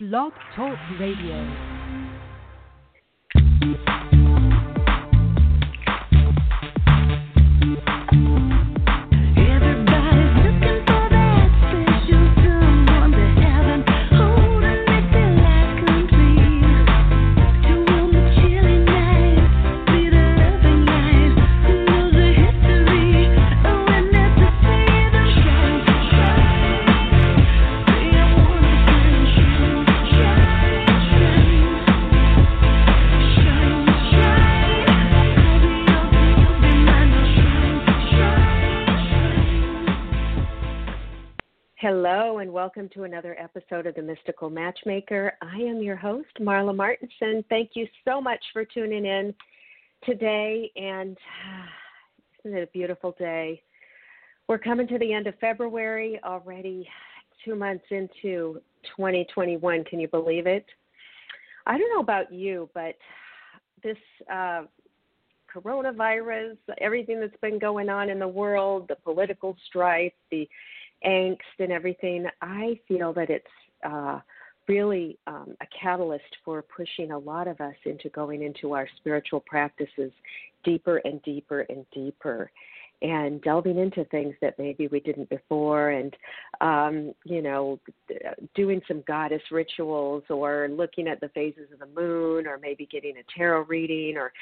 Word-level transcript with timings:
Blog 0.00 0.32
Talk 0.56 0.76
Radio. 0.98 1.38
Welcome 42.74 42.90
to 42.94 43.04
another 43.04 43.36
episode 43.38 43.86
of 43.86 43.94
The 43.94 44.02
Mystical 44.02 44.50
Matchmaker. 44.50 45.34
I 45.40 45.58
am 45.58 45.80
your 45.80 45.94
host, 45.94 46.26
Marla 46.40 46.74
Martenson. 46.74 47.44
Thank 47.48 47.70
you 47.74 47.86
so 48.04 48.20
much 48.20 48.40
for 48.52 48.64
tuning 48.64 49.06
in 49.06 49.32
today. 50.04 50.72
And 50.74 51.16
isn't 52.44 52.58
it 52.58 52.68
a 52.68 52.72
beautiful 52.72 53.14
day? 53.16 53.62
We're 54.48 54.58
coming 54.58 54.88
to 54.88 54.98
the 54.98 55.12
end 55.12 55.28
of 55.28 55.38
February, 55.38 56.18
already 56.24 56.88
two 57.44 57.54
months 57.54 57.84
into 57.90 58.60
2021. 58.96 59.84
Can 59.84 60.00
you 60.00 60.08
believe 60.08 60.48
it? 60.48 60.66
I 61.66 61.78
don't 61.78 61.94
know 61.94 62.00
about 62.00 62.32
you, 62.32 62.68
but 62.74 62.96
this 63.84 63.98
uh, 64.32 64.62
coronavirus, 65.54 66.56
everything 66.80 67.20
that's 67.20 67.36
been 67.40 67.60
going 67.60 67.88
on 67.88 68.10
in 68.10 68.18
the 68.18 68.26
world, 68.26 68.86
the 68.88 68.96
political 68.96 69.56
strife, 69.68 70.12
the 70.32 70.48
angst 71.06 71.38
and 71.58 71.72
everything, 71.72 72.26
I 72.40 72.78
feel 72.88 73.12
that 73.14 73.30
it's 73.30 73.46
uh, 73.84 74.20
really 74.68 75.18
um, 75.26 75.56
a 75.60 75.66
catalyst 75.78 76.24
for 76.44 76.62
pushing 76.62 77.12
a 77.12 77.18
lot 77.18 77.48
of 77.48 77.60
us 77.60 77.74
into 77.84 78.08
going 78.10 78.42
into 78.42 78.72
our 78.72 78.88
spiritual 78.96 79.40
practices 79.46 80.12
deeper 80.64 80.98
and 81.04 81.22
deeper 81.22 81.60
and 81.68 81.84
deeper. 81.92 82.50
And 83.02 83.42
delving 83.42 83.76
into 83.76 84.04
things 84.06 84.34
that 84.40 84.58
maybe 84.58 84.86
we 84.86 84.98
didn't 85.00 85.28
before, 85.28 85.90
and 85.90 86.16
um, 86.62 87.12
you 87.24 87.42
know, 87.42 87.78
doing 88.54 88.80
some 88.88 89.02
goddess 89.06 89.42
rituals, 89.50 90.22
or 90.30 90.68
looking 90.70 91.06
at 91.08 91.20
the 91.20 91.28
phases 91.30 91.68
of 91.72 91.80
the 91.80 92.00
moon, 92.00 92.46
or 92.46 92.56
maybe 92.56 92.88
getting 92.90 93.16
a 93.18 93.22
tarot 93.36 93.64
reading, 93.64 94.16
or 94.16 94.32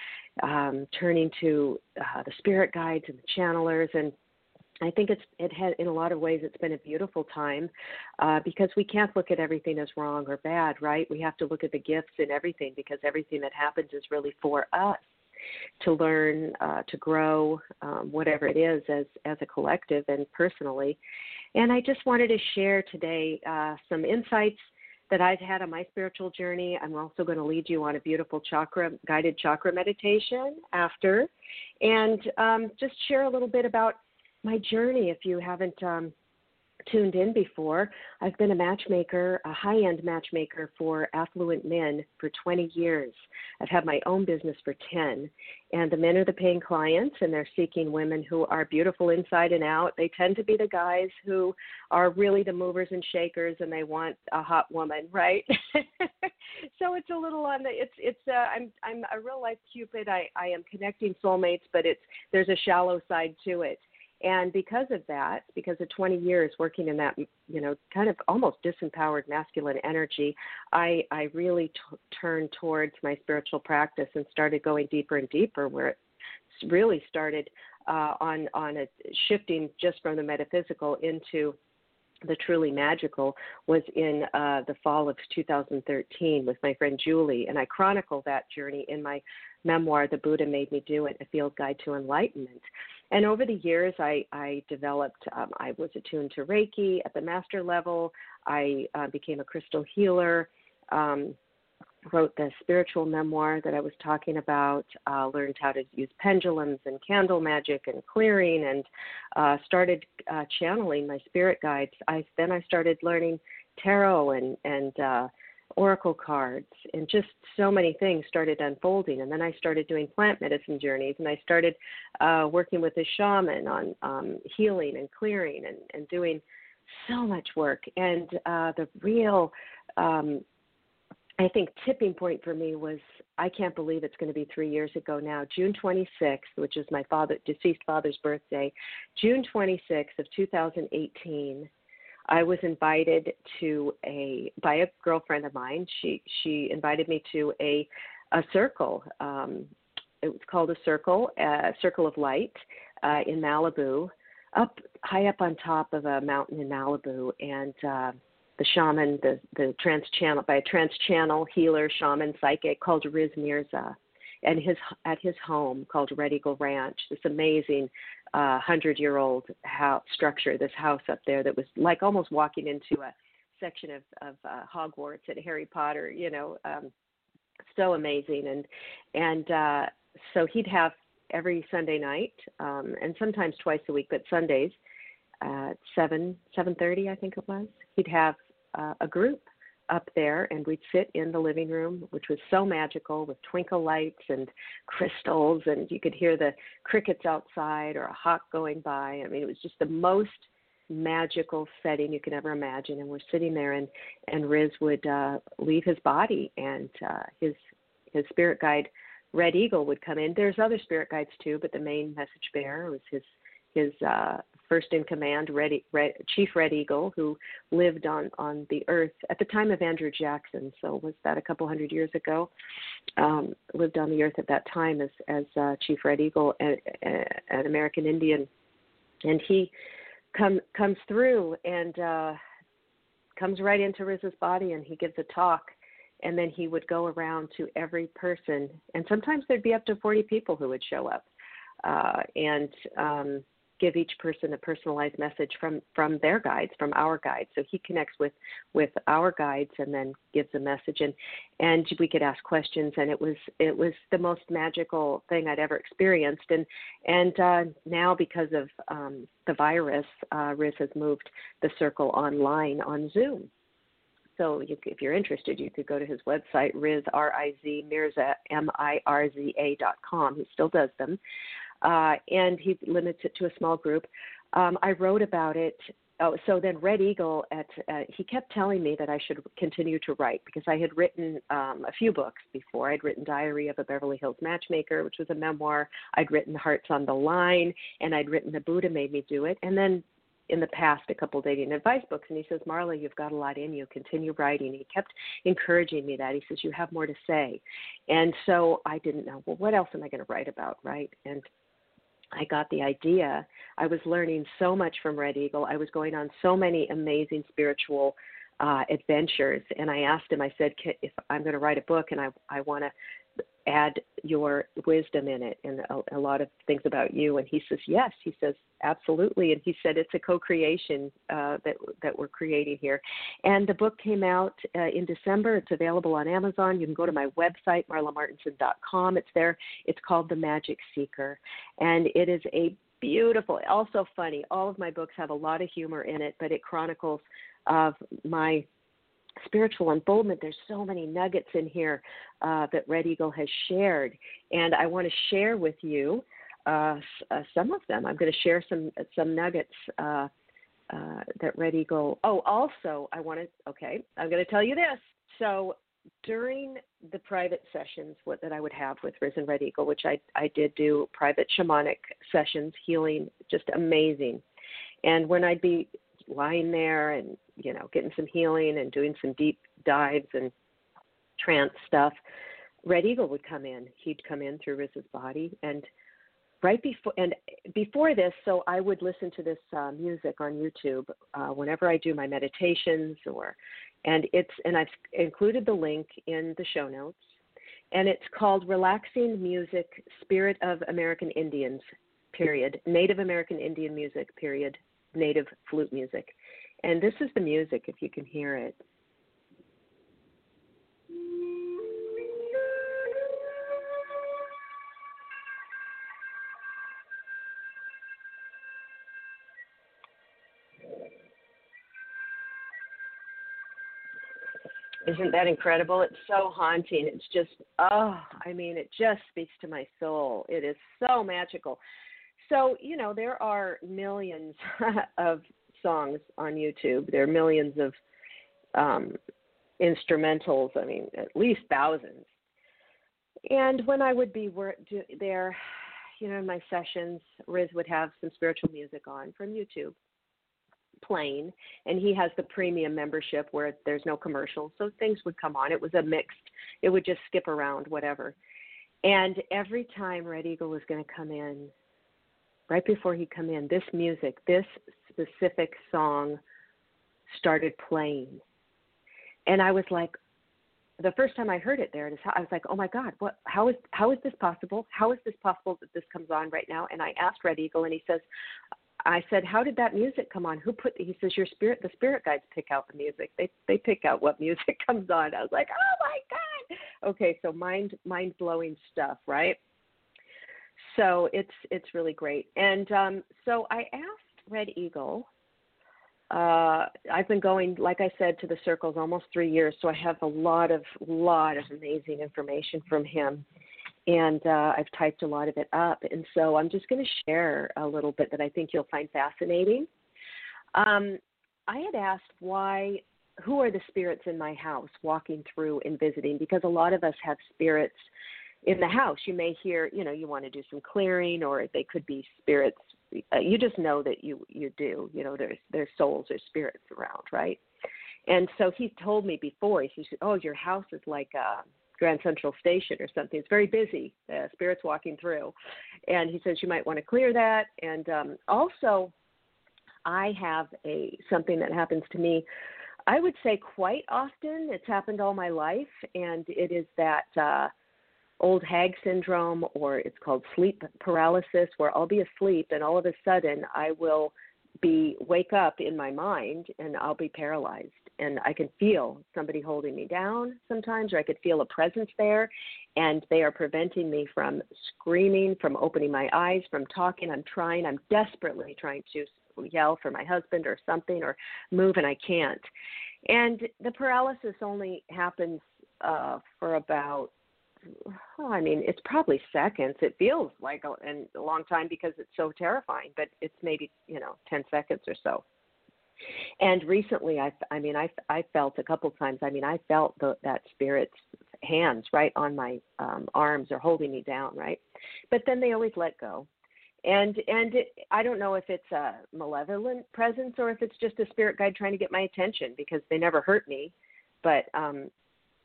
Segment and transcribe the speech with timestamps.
[0.49, 4.13] um, turning to uh, the spirit guides and the channelers, and
[4.83, 7.71] I think it's it had in a lot of ways it's been a beautiful time
[8.19, 11.09] uh, because we can't look at everything as wrong or bad, right?
[11.11, 14.35] We have to look at the gifts in everything because everything that happens is really
[14.43, 14.99] for us
[15.83, 20.99] to learn, uh, to grow, um, whatever it is as as a collective and personally.
[21.55, 24.59] And I just wanted to share today uh, some insights
[25.11, 26.79] that I've had on my spiritual journey.
[26.83, 31.29] I'm also going to lead you on a beautiful chakra guided chakra meditation after,
[31.83, 33.97] and um, just share a little bit about
[34.43, 36.13] my journey if you haven't um,
[36.91, 37.91] tuned in before.
[38.21, 43.13] I've been a matchmaker, a high end matchmaker for affluent men for 20 years.
[43.61, 45.31] I've had my own business for 10.
[45.73, 49.53] And the men are the paying clients, and they're seeking women who are beautiful inside
[49.53, 49.93] and out.
[49.97, 51.55] They tend to be the guys who
[51.91, 55.45] are really the movers and shakers, and they want a hot woman, right?
[56.79, 60.09] so it's a little on the it's it's uh, I'm I'm a real life cupid.
[60.09, 62.01] I I am connecting soulmates, but it's
[62.33, 63.79] there's a shallow side to it
[64.23, 68.17] and because of that, because of 20 years working in that, you know, kind of
[68.29, 70.35] almost disempowered masculine energy,
[70.73, 75.69] I, I really t- turned towards my spiritual practice and started going deeper and deeper,
[75.69, 75.99] where it
[76.69, 77.49] really started
[77.89, 78.87] uh, on on a
[79.29, 81.55] shifting just from the metaphysical into
[82.27, 87.59] the truly magical was in uh, the fall of 2013 with my friend Julie, and
[87.59, 89.21] I chronicle that journey in my
[89.65, 92.63] memoir, The Buddha Made Me Do It: A Field Guide to Enlightenment.
[93.13, 97.21] And over the years, I, I developed, um, I was attuned to Reiki at the
[97.21, 98.11] master level.
[98.47, 100.49] I uh, became a crystal healer,
[100.91, 101.35] um,
[102.11, 106.81] wrote the spiritual memoir that I was talking about, uh, learned how to use pendulums
[106.87, 108.85] and candle magic and clearing, and
[109.37, 111.93] uh, started uh, channeling my spirit guides.
[112.09, 113.39] I, then I started learning
[113.79, 115.29] tarot and, and uh,
[115.77, 119.21] oracle cards and just so many things started unfolding.
[119.21, 121.75] And then i started doing plant medicine journeys and i started
[122.21, 126.41] uh, working with a shaman on um, healing and clearing and, and doing
[127.09, 127.85] so much work.
[127.97, 129.53] And uh, the real
[129.97, 130.43] um,
[131.39, 132.99] i think tipping point for me was
[133.39, 136.87] i can't believe it's going to be three years ago now june 26th which is
[136.91, 138.73] my father deceased father's birthday
[139.21, 141.69] june 26th of 2018
[142.33, 145.87] I was invited to a by a girlfriend of mine.
[146.01, 147.87] She she invited me to a
[148.33, 149.05] a circle.
[149.21, 149.67] Um,
[150.23, 152.55] it was called a circle, a circle of light
[153.03, 154.09] uh, in Malibu,
[154.57, 158.13] up high up on top of a mountain in Malibu, and uh,
[158.59, 163.31] the shaman, the the trance channel by a trance channel healer, shaman, psychic called Riz
[163.37, 163.95] Mirza,
[164.43, 166.99] and his at his home called Red Eagle Ranch.
[167.11, 167.89] This amazing
[168.35, 172.67] uh, hundred year old house structure, this house up there that was like almost walking
[172.69, 173.15] into a
[173.61, 176.91] section of, of uh, Hogwarts at Harry Potter, you know, um,
[177.77, 178.49] so amazing.
[178.49, 178.67] And,
[179.15, 179.87] and, uh,
[180.35, 180.93] so he'd have
[181.33, 184.71] every Sunday night, um, and sometimes twice a week, but Sundays,
[185.41, 187.67] at seven, seven thirty, I think it was,
[187.97, 188.35] he'd have
[188.75, 189.41] uh, a group
[189.91, 193.83] up there and we'd sit in the living room which was so magical with twinkle
[193.83, 194.49] lights and
[194.87, 196.53] crystals and you could hear the
[196.85, 199.23] crickets outside or a hawk going by.
[199.25, 200.31] I mean it was just the most
[200.89, 203.89] magical setting you can ever imagine and we're sitting there and
[204.29, 207.55] and riz would uh leave his body and uh his
[208.13, 208.89] his spirit guide
[209.33, 210.35] red eagle would come in.
[210.37, 213.23] There's other spirit guides too but the main message bearer was his
[213.75, 214.39] his uh
[214.73, 217.37] first in command red, red chief red eagle who
[217.73, 221.43] lived on on the earth at the time of andrew jackson so was that a
[221.43, 222.49] couple hundred years ago?
[223.19, 227.67] Um lived on the earth at that time as as uh, chief red eagle an
[227.67, 228.49] american indian.
[229.25, 229.71] And he
[230.39, 232.33] come comes through and uh
[233.39, 235.65] comes right into Riz's body and he gives a talk.
[236.23, 238.71] And then he would go around to every person.
[238.95, 241.25] And sometimes there'd be up to 40 people who would show up.
[241.85, 243.45] Uh and um
[243.83, 247.51] give each person a personalized message from from their guides from our guides.
[247.55, 248.35] So he connects with
[248.79, 251.01] with our guides and then gives a message.
[251.07, 251.15] And
[251.71, 252.93] and we could ask questions.
[253.01, 253.39] And it was
[253.69, 256.49] it was the most magical thing I'd ever experienced.
[256.57, 256.65] And
[257.19, 257.65] and uh,
[258.01, 259.15] now because of um,
[259.49, 260.07] the virus,
[260.37, 261.29] uh, Riz has moved
[261.63, 263.43] the circle online on Zoom.
[264.39, 267.85] So you, if you're interested, you could go to his website, Riz R I Z
[267.93, 270.31] Mirza M I R Z A dot com.
[270.37, 271.19] He still does them,
[271.85, 274.07] uh, and he limits it to a small group.
[274.53, 275.79] Um, I wrote about it.
[276.21, 279.99] Oh, so then Red Eagle at uh, he kept telling me that I should continue
[280.07, 282.93] to write because I had written um, a few books before.
[282.93, 285.89] I'd written Diary of a Beverly Hills Matchmaker, which was a memoir.
[286.15, 289.59] I'd written Hearts on the Line, and I'd written The Buddha Made Me Do It.
[289.63, 290.05] And then
[290.49, 292.27] in the past, a couple dating advice books.
[292.29, 293.87] And he says, Marla, you've got a lot in you.
[293.87, 294.73] Continue writing.
[294.75, 295.13] He kept
[295.45, 296.35] encouraging me that.
[296.35, 297.61] He says, you have more to say.
[298.09, 301.11] And so I didn't know, well, what else am I going to write about, right?
[301.25, 301.43] And
[302.33, 303.47] I got the idea.
[303.79, 305.65] I was learning so much from Red Eagle.
[305.65, 308.15] I was going on so many amazing spiritual
[308.61, 310.41] uh, adventures, and I asked him.
[310.41, 312.93] I said, "Ca- "If I'm going to write a book, and I I want to
[313.67, 317.63] add your wisdom in it and a, a lot of things about you," and he
[317.69, 322.29] says, "Yes." He says, "Absolutely," and he said, "It's a co-creation uh, that that we're
[322.29, 323.01] creating here."
[323.45, 325.57] And the book came out uh, in December.
[325.57, 326.81] It's available on Amazon.
[326.81, 329.17] You can go to my website, marlamartenson.com.
[329.17, 329.57] It's there.
[329.85, 331.39] It's called The Magic Seeker,
[331.79, 334.45] and it is a beautiful, also funny.
[334.51, 337.21] All of my books have a lot of humor in it, but it chronicles
[337.67, 337.95] of
[338.25, 338.65] my
[339.45, 340.41] spiritual unfoldment.
[340.41, 342.03] There's so many nuggets in here
[342.43, 344.17] uh, that Red Eagle has shared,
[344.51, 346.25] and I want to share with you
[346.67, 346.97] uh,
[347.31, 348.07] uh, some of them.
[348.07, 349.73] I'm going to share some some nuggets.
[349.99, 350.29] Uh,
[350.93, 352.19] uh, that Red Eagle.
[352.23, 353.49] Oh, also, I want to.
[353.71, 354.99] Okay, I'm going to tell you this.
[355.39, 355.77] So
[356.25, 356.77] during
[357.13, 360.51] the private sessions what, that I would have with Risen Red Eagle, which I I
[360.55, 361.99] did do private shamanic
[362.31, 364.43] sessions, healing, just amazing.
[365.05, 365.89] And when I'd be
[366.35, 370.51] lying there and you know getting some healing and doing some deep dives and
[371.39, 372.13] trance stuff,
[372.85, 373.87] Red Eagle would come in.
[374.03, 375.57] He'd come in through Riz's body.
[375.63, 375.85] And
[376.63, 377.35] right before and
[377.75, 381.97] before this so i would listen to this uh, music on youtube uh, whenever i
[381.99, 383.57] do my meditations or
[384.05, 387.19] and it's and i've included the link in the show notes.
[387.95, 389.87] And it's called relaxing music
[390.23, 391.81] spirit of american indians
[392.33, 392.81] period.
[392.87, 394.79] Native american indian music period
[395.15, 396.29] native flute music
[396.85, 398.75] and this is the music if you can hear it
[415.07, 416.03] Isn't that incredible?
[416.03, 417.11] It's so haunting.
[417.13, 420.47] It's just, oh, I mean, it just speaks to my soul.
[420.49, 421.79] It is so magical.
[422.49, 424.55] So, you know, there are millions
[425.19, 425.43] of
[425.83, 427.11] songs on YouTube.
[427.11, 427.93] There are millions of
[428.75, 429.15] um,
[429.81, 430.71] instrumentals.
[430.77, 432.25] I mean, at least thousands.
[433.51, 435.57] And when I would be wor- do- there,
[436.21, 439.95] you know, in my sessions, Riz would have some spiritual music on from YouTube
[441.05, 441.53] playing
[441.87, 445.73] and he has the premium membership where there's no commercials so things would come on
[445.73, 446.37] it was a mixed
[446.83, 448.35] it would just skip around whatever
[449.05, 451.67] and every time red eagle was going to come in
[452.73, 454.65] right before he'd come in this music this
[455.11, 456.39] specific song
[457.39, 458.29] started playing
[459.47, 460.11] and i was like
[461.03, 463.69] the first time i heard it there i was like oh my god what how
[463.69, 466.89] is how is this possible how is this possible that this comes on right now
[466.91, 468.21] and i asked red eagle and he says
[469.05, 470.59] I said, "How did that music come on?
[470.59, 471.81] Who put?" He says, "Your spirit.
[471.83, 473.33] The spirit guides pick out the music.
[473.37, 477.37] They they pick out what music comes on." I was like, "Oh my god!" Okay,
[477.43, 479.57] so mind mind blowing stuff, right?
[480.97, 482.49] So it's it's really great.
[482.57, 485.29] And um, so I asked Red Eagle.
[486.31, 489.93] Uh, I've been going, like I said, to the circles almost three years, so I
[489.93, 493.45] have a lot of lot of amazing information from him
[494.07, 496.03] and uh, I've typed a lot of it up.
[496.11, 499.09] And so I'm just going to share a little bit that I think you'll find
[499.11, 499.87] fascinating.
[500.75, 501.19] Um,
[501.69, 503.01] I had asked why,
[503.43, 506.37] who are the spirits in my house walking through and visiting?
[506.37, 507.95] Because a lot of us have spirits
[508.65, 509.19] in the house.
[509.27, 512.25] You may hear, you know, you want to do some clearing, or they could be
[512.41, 512.77] spirits.
[513.35, 515.11] Uh, you just know that you you do.
[515.13, 517.59] You know, there's there's souls or spirits around, right?
[518.29, 519.83] And so he told me before.
[519.83, 521.63] He said, "Oh, your house is like a
[521.99, 523.41] Grand Central Station or something.
[523.41, 524.15] It's very busy.
[524.33, 525.53] Uh, spirits walking through."
[526.09, 527.67] And he says you might want to clear that.
[527.83, 529.13] And um, also,
[530.05, 532.45] I have a something that happens to me.
[533.09, 534.69] I would say quite often.
[534.71, 537.25] It's happened all my life, and it is that.
[537.37, 537.69] Uh,
[538.41, 543.07] old hag syndrome or it's called sleep paralysis where I'll be asleep and all of
[543.07, 544.33] a sudden I will
[544.81, 549.61] be wake up in my mind and I'll be paralyzed and I can feel somebody
[549.61, 552.51] holding me down sometimes or I could feel a presence there
[552.97, 557.31] and they are preventing me from screaming, from opening my eyes, from talking.
[557.31, 559.25] I'm trying, I'm desperately trying to
[559.71, 561.37] yell for my husband or something or
[561.71, 562.61] move and I can't.
[563.29, 565.61] And the paralysis only happens
[566.01, 567.31] uh, for about
[568.39, 569.97] oh, I mean, it's probably seconds.
[570.01, 574.21] It feels like a, a long time because it's so terrifying, but it's maybe you
[574.21, 575.45] know ten seconds or so.
[576.61, 579.41] And recently, I, I mean, I, I felt a couple times.
[579.43, 581.13] I mean, I felt the, that spirit's
[581.63, 584.81] hands right on my um, arms or holding me down, right?
[585.31, 586.47] But then they always let go.
[587.05, 591.19] And and it, I don't know if it's a malevolent presence or if it's just
[591.19, 593.93] a spirit guide trying to get my attention because they never hurt me.
[594.45, 595.11] But um,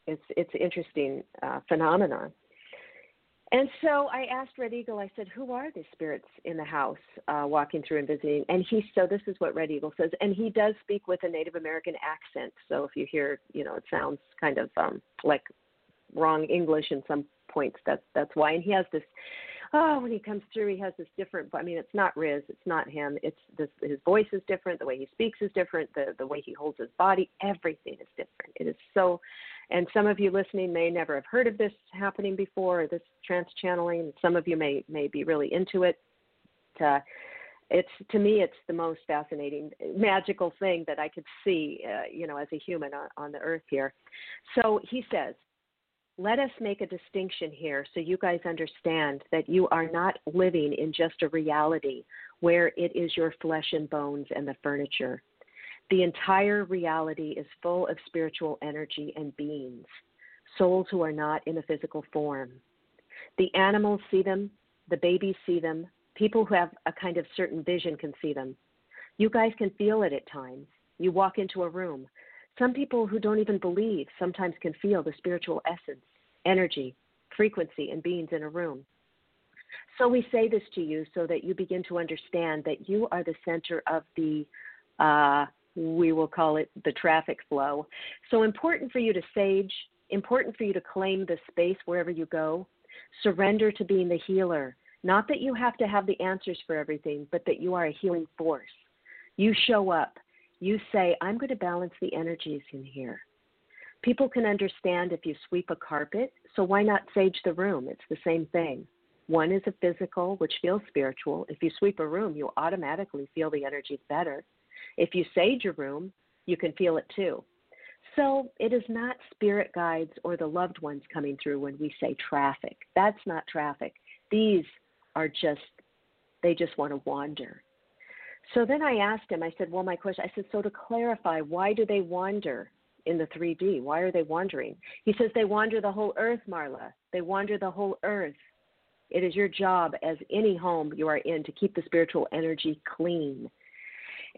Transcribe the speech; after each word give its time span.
it's 0.07 0.21
it's 0.29 0.53
an 0.53 0.61
interesting 0.61 1.23
uh, 1.43 1.59
phenomenon. 1.67 2.31
And 3.53 3.69
so 3.81 4.07
I 4.11 4.25
asked 4.25 4.57
Red 4.57 4.73
Eagle. 4.73 4.99
I 4.99 5.09
said, 5.15 5.27
"Who 5.29 5.53
are 5.53 5.71
the 5.71 5.83
spirits 5.93 6.27
in 6.43 6.57
the 6.57 6.65
house 6.65 6.97
uh, 7.27 7.45
walking 7.45 7.81
through 7.87 7.99
and 7.99 8.07
visiting?" 8.07 8.43
And 8.49 8.65
he 8.69 8.83
so 8.93 9.07
this 9.07 9.21
is 9.25 9.35
what 9.39 9.55
Red 9.55 9.71
Eagle 9.71 9.93
says, 9.95 10.11
and 10.19 10.33
he 10.35 10.49
does 10.49 10.73
speak 10.81 11.07
with 11.07 11.21
a 11.23 11.29
Native 11.29 11.55
American 11.55 11.93
accent. 12.01 12.53
So 12.67 12.83
if 12.83 12.91
you 12.95 13.05
hear, 13.09 13.39
you 13.53 13.63
know, 13.63 13.75
it 13.75 13.83
sounds 13.89 14.19
kind 14.39 14.57
of 14.57 14.69
um, 14.75 15.01
like 15.23 15.43
wrong 16.13 16.43
English 16.45 16.87
in 16.91 17.03
some 17.07 17.25
points. 17.49 17.77
That's 17.85 18.03
that's 18.13 18.31
why. 18.33 18.51
And 18.53 18.63
he 18.63 18.71
has 18.71 18.85
this 18.91 19.03
oh, 19.74 20.00
when 20.00 20.12
he 20.12 20.19
comes 20.19 20.41
through, 20.53 20.74
he 20.74 20.79
has 20.79 20.93
this 20.97 21.07
different. 21.17 21.50
I 21.53 21.62
mean, 21.62 21.77
it's 21.77 21.93
not 21.93 22.15
Riz, 22.15 22.43
it's 22.50 22.65
not 22.65 22.89
him. 22.89 23.17
It's 23.24 23.38
this. 23.57 23.69
His 23.81 24.00
voice 24.05 24.27
is 24.31 24.41
different. 24.47 24.79
The 24.79 24.86
way 24.86 24.97
he 24.97 25.07
speaks 25.12 25.39
is 25.41 25.51
different. 25.53 25.89
The 25.95 26.15
the 26.17 26.27
way 26.27 26.41
he 26.45 26.53
holds 26.53 26.77
his 26.77 26.89
body, 26.97 27.29
everything 27.41 27.97
is 28.00 28.07
different. 28.15 28.53
It 28.55 28.67
is 28.67 28.75
so. 28.93 29.19
And 29.69 29.86
some 29.93 30.07
of 30.07 30.17
you 30.19 30.31
listening 30.31 30.71
may 30.71 30.89
never 30.89 31.15
have 31.15 31.25
heard 31.29 31.45
of 31.45 31.57
this 31.57 31.74
happening 31.91 32.36
before, 32.36 32.83
or 32.83 32.88
this 32.88 33.01
trance 33.25 33.50
channeling. 33.62 34.13
Some 34.21 34.36
of 34.36 34.47
you 34.47 34.55
may 34.57 34.83
may 34.88 35.07
be 35.07 35.24
really 35.24 35.53
into 35.53 35.83
it. 35.83 36.00
Uh, 36.79 37.00
it's 37.69 37.89
to 38.12 38.19
me, 38.19 38.41
it's 38.41 38.53
the 38.67 38.74
most 38.74 39.00
fascinating, 39.07 39.71
magical 39.95 40.53
thing 40.59 40.86
that 40.88 41.00
I 41.00 41.09
could 41.09 41.25
see, 41.43 41.81
uh, 41.86 42.03
you 42.12 42.25
know, 42.25 42.38
as 42.38 42.47
a 42.53 42.57
human 42.57 42.93
on, 42.93 43.09
on 43.17 43.31
the 43.31 43.39
earth 43.39 43.63
here. 43.69 43.93
So 44.55 44.79
he 44.89 45.03
says, 45.12 45.36
let 46.17 46.39
us 46.39 46.50
make 46.59 46.81
a 46.81 46.88
distinction 46.88 47.51
here 47.51 47.86
so 47.93 48.00
you 48.00 48.17
guys 48.17 48.39
understand 48.45 49.24
that 49.31 49.47
you 49.47 49.67
are 49.69 49.89
not 49.89 50.17
living 50.33 50.74
in 50.74 50.91
just 50.91 51.21
a 51.21 51.29
reality 51.29 52.03
where 52.39 52.71
it 52.75 52.95
is 52.95 53.15
your 53.15 53.33
flesh 53.41 53.67
and 53.74 53.89
bones 53.89 54.25
and 54.36 54.47
the 54.47 54.55
furniture. 54.63 55.21
The 55.89 56.03
entire 56.03 56.65
reality 56.65 57.36
is 57.38 57.45
full 57.62 57.88
of 57.88 57.97
spiritual 58.07 58.57
energy 58.62 59.13
and 59.15 59.36
beings, 59.38 59.86
souls 60.57 60.88
who 60.89 61.01
are 61.01 61.12
not 61.12 61.45
in 61.47 61.59
a 61.59 61.63
physical 61.63 62.03
form. 62.12 62.51
The 63.38 63.53
animals 63.53 64.01
see 64.09 64.24
them, 64.24 64.50
the 64.89 64.97
babies 64.97 65.36
see 65.45 65.59
them, 65.59 65.88
people 66.15 66.45
who 66.45 66.55
have 66.55 66.71
a 66.88 66.93
kind 66.93 67.17
of 67.17 67.25
certain 67.36 67.63
vision 67.63 67.95
can 67.95 68.13
see 68.21 68.33
them. 68.33 68.55
You 69.17 69.29
guys 69.29 69.51
can 69.57 69.69
feel 69.77 70.01
it 70.01 70.13
at 70.13 70.29
times. 70.31 70.65
You 71.00 71.12
walk 71.12 71.38
into 71.38 71.63
a 71.63 71.69
room, 71.69 72.07
some 72.59 72.73
people 72.73 73.05
who 73.05 73.19
don't 73.19 73.39
even 73.39 73.57
believe 73.57 74.07
sometimes 74.17 74.55
can 74.61 74.73
feel 74.81 75.03
the 75.03 75.13
spiritual 75.17 75.61
essence, 75.65 76.03
energy, 76.45 76.95
frequency, 77.35 77.91
and 77.91 78.01
beings 78.01 78.29
in 78.31 78.43
a 78.43 78.49
room. 78.49 78.85
So 79.97 80.07
we 80.07 80.27
say 80.31 80.47
this 80.47 80.63
to 80.75 80.81
you 80.81 81.05
so 81.13 81.27
that 81.27 81.43
you 81.43 81.53
begin 81.53 81.83
to 81.89 81.97
understand 81.97 82.63
that 82.65 82.89
you 82.89 83.07
are 83.11 83.23
the 83.23 83.35
center 83.43 83.83
of 83.87 84.03
the, 84.15 84.45
uh, 84.99 85.45
we 85.75 86.11
will 86.11 86.27
call 86.27 86.57
it 86.57 86.69
the 86.85 86.91
traffic 86.93 87.39
flow. 87.49 87.87
So 88.31 88.43
important 88.43 88.91
for 88.91 88.99
you 88.99 89.13
to 89.13 89.21
sage, 89.35 89.73
important 90.09 90.55
for 90.55 90.63
you 90.63 90.73
to 90.73 90.81
claim 90.81 91.25
the 91.25 91.37
space 91.51 91.77
wherever 91.85 92.11
you 92.11 92.25
go. 92.27 92.67
Surrender 93.23 93.71
to 93.71 93.83
being 93.83 94.07
the 94.07 94.19
healer. 94.25 94.75
Not 95.03 95.27
that 95.27 95.41
you 95.41 95.53
have 95.53 95.77
to 95.77 95.87
have 95.87 96.05
the 96.05 96.19
answers 96.19 96.57
for 96.65 96.75
everything, 96.75 97.27
but 97.31 97.43
that 97.45 97.59
you 97.59 97.73
are 97.73 97.87
a 97.87 97.97
healing 98.01 98.27
force. 98.37 98.69
You 99.35 99.53
show 99.67 99.91
up 99.91 100.17
you 100.59 100.79
say, 100.91 101.15
I'm 101.21 101.37
going 101.37 101.49
to 101.49 101.55
balance 101.55 101.93
the 102.01 102.13
energies 102.13 102.61
in 102.73 102.83
here. 102.83 103.21
People 104.01 104.29
can 104.29 104.45
understand 104.45 105.11
if 105.11 105.25
you 105.25 105.35
sweep 105.47 105.69
a 105.69 105.75
carpet, 105.75 106.31
so 106.55 106.63
why 106.63 106.83
not 106.83 107.01
sage 107.13 107.39
the 107.43 107.53
room? 107.53 107.87
It's 107.89 107.99
the 108.09 108.17
same 108.23 108.45
thing. 108.47 108.85
One 109.27 109.51
is 109.51 109.61
a 109.67 109.73
physical, 109.81 110.37
which 110.37 110.53
feels 110.61 110.81
spiritual. 110.87 111.45
If 111.49 111.61
you 111.61 111.69
sweep 111.77 111.99
a 111.99 112.07
room, 112.07 112.35
you 112.35 112.49
automatically 112.57 113.29
feel 113.35 113.49
the 113.49 113.65
energies 113.65 113.99
better. 114.07 114.43
If 114.97 115.13
you 115.13 115.25
sage 115.35 115.65
a 115.65 115.73
room, 115.73 116.13
you 116.45 116.55
can 116.55 116.71
feel 116.73 116.97
it 116.97 117.05
too. 117.15 117.43
So 118.15 118.49
it 118.59 118.71
is 118.71 118.83
not 118.87 119.17
spirit 119.31 119.71
guides 119.75 120.11
or 120.23 120.37
the 120.37 120.47
loved 120.47 120.79
ones 120.79 121.01
coming 121.13 121.37
through 121.41 121.59
when 121.59 121.77
we 121.79 121.93
say 121.99 122.15
traffic. 122.29 122.77
That's 122.95 123.19
not 123.25 123.45
traffic. 123.47 123.93
These 124.31 124.63
are 125.15 125.27
just, 125.27 125.59
they 126.41 126.55
just 126.55 126.77
want 126.77 126.93
to 126.93 127.01
wander. 127.03 127.61
So 128.53 128.65
then 128.65 128.81
I 128.81 128.97
asked 128.97 129.29
him, 129.29 129.43
I 129.43 129.53
said, 129.57 129.71
Well, 129.71 129.83
my 129.83 129.95
question, 129.95 130.25
I 130.25 130.31
said, 130.35 130.45
So 130.51 130.61
to 130.61 130.69
clarify, 130.69 131.41
why 131.41 131.73
do 131.73 131.85
they 131.85 132.01
wander 132.01 132.71
in 133.05 133.17
the 133.17 133.27
3D? 133.27 133.81
Why 133.81 133.99
are 133.99 134.11
they 134.11 134.23
wandering? 134.23 134.75
He 135.05 135.13
says, 135.17 135.31
They 135.35 135.45
wander 135.45 135.81
the 135.81 135.91
whole 135.91 136.13
earth, 136.17 136.41
Marla. 136.49 136.93
They 137.11 137.21
wander 137.21 137.57
the 137.57 137.71
whole 137.71 137.97
earth. 138.03 138.35
It 139.09 139.23
is 139.23 139.35
your 139.35 139.47
job, 139.47 139.93
as 140.03 140.17
any 140.31 140.55
home 140.55 140.93
you 140.95 141.07
are 141.07 141.17
in, 141.17 141.43
to 141.43 141.51
keep 141.53 141.73
the 141.75 141.83
spiritual 141.85 142.27
energy 142.31 142.79
clean. 142.83 143.49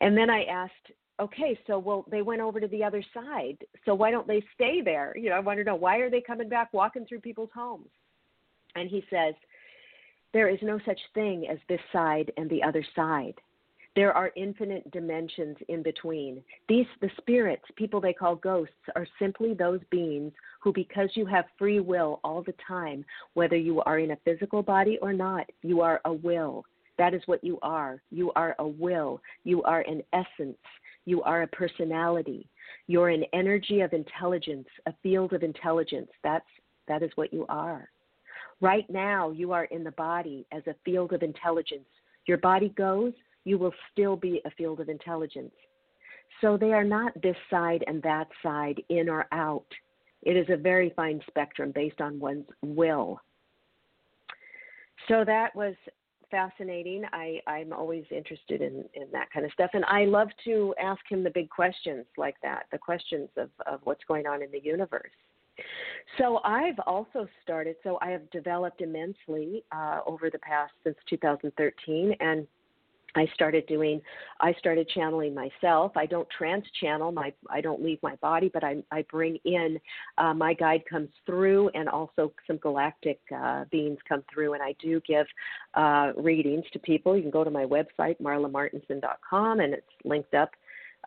And 0.02 0.16
then 0.16 0.30
I 0.30 0.44
asked, 0.44 0.74
okay, 1.20 1.60
so 1.68 1.80
well, 1.80 2.06
they 2.10 2.22
went 2.22 2.42
over 2.42 2.60
to 2.60 2.68
the 2.68 2.84
other 2.84 3.04
side. 3.14 3.58
So 3.86 3.94
why 3.94 4.12
don't 4.12 4.28
they 4.28 4.44
stay 4.56 4.82
there? 4.82 5.18
You 5.18 5.30
know, 5.30 5.36
I 5.36 5.40
want 5.40 5.58
to 5.58 5.64
know 5.64 5.76
why 5.76 5.98
are 5.98 6.10
they 6.10 6.22
coming 6.22 6.50
back, 6.50 6.72
walking 6.72 7.06
through 7.06 7.20
people's 7.20 7.50
homes? 7.54 7.90
And 8.76 8.90
he 8.90 9.04
says, 9.10 9.34
there 10.34 10.50
is 10.50 10.60
no 10.62 10.80
such 10.86 11.00
thing 11.14 11.48
as 11.50 11.58
this 11.68 11.82
side 11.92 12.32
and 12.38 12.50
the 12.50 12.62
other 12.62 12.86
side. 12.96 13.34
There 13.96 14.14
are 14.14 14.32
infinite 14.36 14.90
dimensions 14.92 15.58
in 15.68 15.84
between. 15.84 16.44
These, 16.68 16.86
the 17.02 17.10
spirits, 17.18 17.64
people 17.76 18.00
they 18.00 18.14
call 18.14 18.36
ghosts, 18.36 18.74
are 18.96 19.08
simply 19.18 19.54
those 19.54 19.82
beings 19.90 20.32
who, 20.62 20.72
because 20.72 21.10
you 21.16 21.26
have 21.26 21.46
free 21.58 21.80
will 21.80 22.20
all 22.24 22.44
the 22.44 22.54
time, 22.66 23.04
whether 23.34 23.58
you 23.58 23.82
are 23.82 24.00
in 24.00 24.12
a 24.12 24.20
physical 24.24 24.62
body 24.62 24.98
or 25.02 25.12
not, 25.12 25.50
you 25.64 25.82
are 25.82 26.02
a 26.06 26.14
will. 26.14 26.66
That 26.98 27.14
is 27.14 27.22
what 27.26 27.44
you 27.44 27.58
are. 27.62 28.02
You 28.12 28.32
are 28.36 28.56
a 28.60 28.68
will. 28.68 29.22
You 29.44 29.64
are 29.64 29.82
an 29.82 30.04
essence. 30.14 30.58
You 31.06 31.24
are 31.24 31.44
a 31.44 31.48
personality. 31.48 32.48
You're 32.88 33.10
an 33.10 33.24
energy 33.34 33.82
of 33.82 33.94
intelligence, 33.94 34.68
a 34.86 34.94
field 35.02 35.34
of 35.34 35.42
intelligence. 35.42 36.10
That's 36.24 36.46
that 36.88 37.02
is 37.02 37.12
what 37.16 37.32
you 37.32 37.46
are. 37.48 37.90
Right 38.62 38.90
now, 38.90 39.32
you 39.32 39.54
are 39.54 39.66
in 39.66 39.84
the 39.84 39.92
body 39.92 40.46
as 40.52 40.64
a 40.68 40.76
field 40.84 41.14
of 41.14 41.24
intelligence. 41.24 41.88
Your 42.26 42.38
body 42.38 42.70
goes, 42.70 43.14
you 43.46 43.58
will 43.58 43.74
still 43.92 44.16
be 44.16 44.42
a 44.46 44.52
field 44.52 44.80
of 44.80 44.90
intelligence. 44.90 45.54
So 46.42 46.58
they 46.58 46.74
are 46.74 46.84
not 46.84 47.20
this 47.22 47.36
side 47.50 47.84
and 47.88 48.02
that 48.04 48.28
side, 48.44 48.82
in 48.90 49.10
or 49.10 49.28
out. 49.32 49.66
It 50.22 50.36
is 50.36 50.48
a 50.50 50.58
very 50.58 50.92
fine 50.96 51.22
spectrum 51.28 51.72
based 51.74 52.02
on 52.02 52.20
one's 52.20 52.46
will. 52.62 53.22
So 55.08 55.24
that 55.26 55.56
was 55.56 55.76
fascinating. 56.30 57.04
I, 57.12 57.42
I'm 57.48 57.74
always 57.74 58.06
interested 58.12 58.62
in, 58.62 58.86
in 58.94 59.08
that 59.12 59.32
kind 59.32 59.46
of 59.46 59.52
stuff. 59.54 59.72
And 59.74 59.86
I 59.86 60.06
love 60.06 60.30
to 60.46 60.76
ask 60.82 61.02
him 61.10 61.24
the 61.24 61.32
big 61.32 61.50
questions 61.50 62.06
like 62.18 62.36
that 62.44 62.66
the 62.72 62.78
questions 62.78 63.30
of, 63.38 63.50
of 63.66 63.80
what's 63.84 64.04
going 64.08 64.28
on 64.28 64.44
in 64.44 64.52
the 64.52 64.62
universe. 64.62 65.12
So 66.18 66.40
I've 66.44 66.80
also 66.88 67.28
started, 67.44 67.76
so 67.84 68.00
I 68.02 68.10
have 68.10 68.30
developed 68.32 68.82
immensely 68.82 69.64
uh, 69.72 70.00
over 70.06 70.30
the 70.30 70.40
past 70.40 70.72
since 70.84 70.96
2013. 71.10 72.16
And 72.20 72.48
I 73.16 73.28
started 73.34 73.66
doing 73.68 74.02
I 74.40 74.54
started 74.54 74.88
channeling 74.90 75.34
myself. 75.34 75.92
I 75.96 76.06
don't 76.06 76.28
trance 76.30 76.66
channel 76.80 77.12
my 77.12 77.34
I 77.50 77.62
don't 77.62 77.82
leave 77.84 78.00
my 78.04 78.16
body, 78.18 78.50
but 78.54 78.64
I 78.64 78.78
I 78.92 79.04
bring 79.10 79.38
in 79.46 79.80
uh, 80.18 80.34
my 80.34 80.54
guide 80.54 80.84
comes 80.90 81.10
through 81.26 81.70
and 81.70 81.90
also 81.90 82.32
some 82.48 82.58
galactic 82.58 83.20
uh, 83.36 83.66
beings 83.72 83.98
come 84.08 84.24
through 84.34 84.54
and 84.54 84.64
I 84.64 84.76
do 84.82 85.02
give 85.08 85.26
uh, 85.74 86.12
readings 86.18 86.66
to 86.74 86.80
people. 86.80 87.16
You 87.16 87.22
can 87.22 87.32
go 87.32 87.44
to 87.44 87.52
my 87.52 87.66
website 87.66 88.20
marlamartenson.com 88.22 89.60
and 89.60 89.74
it's 89.74 89.88
linked 90.04 90.34
up 90.34 90.52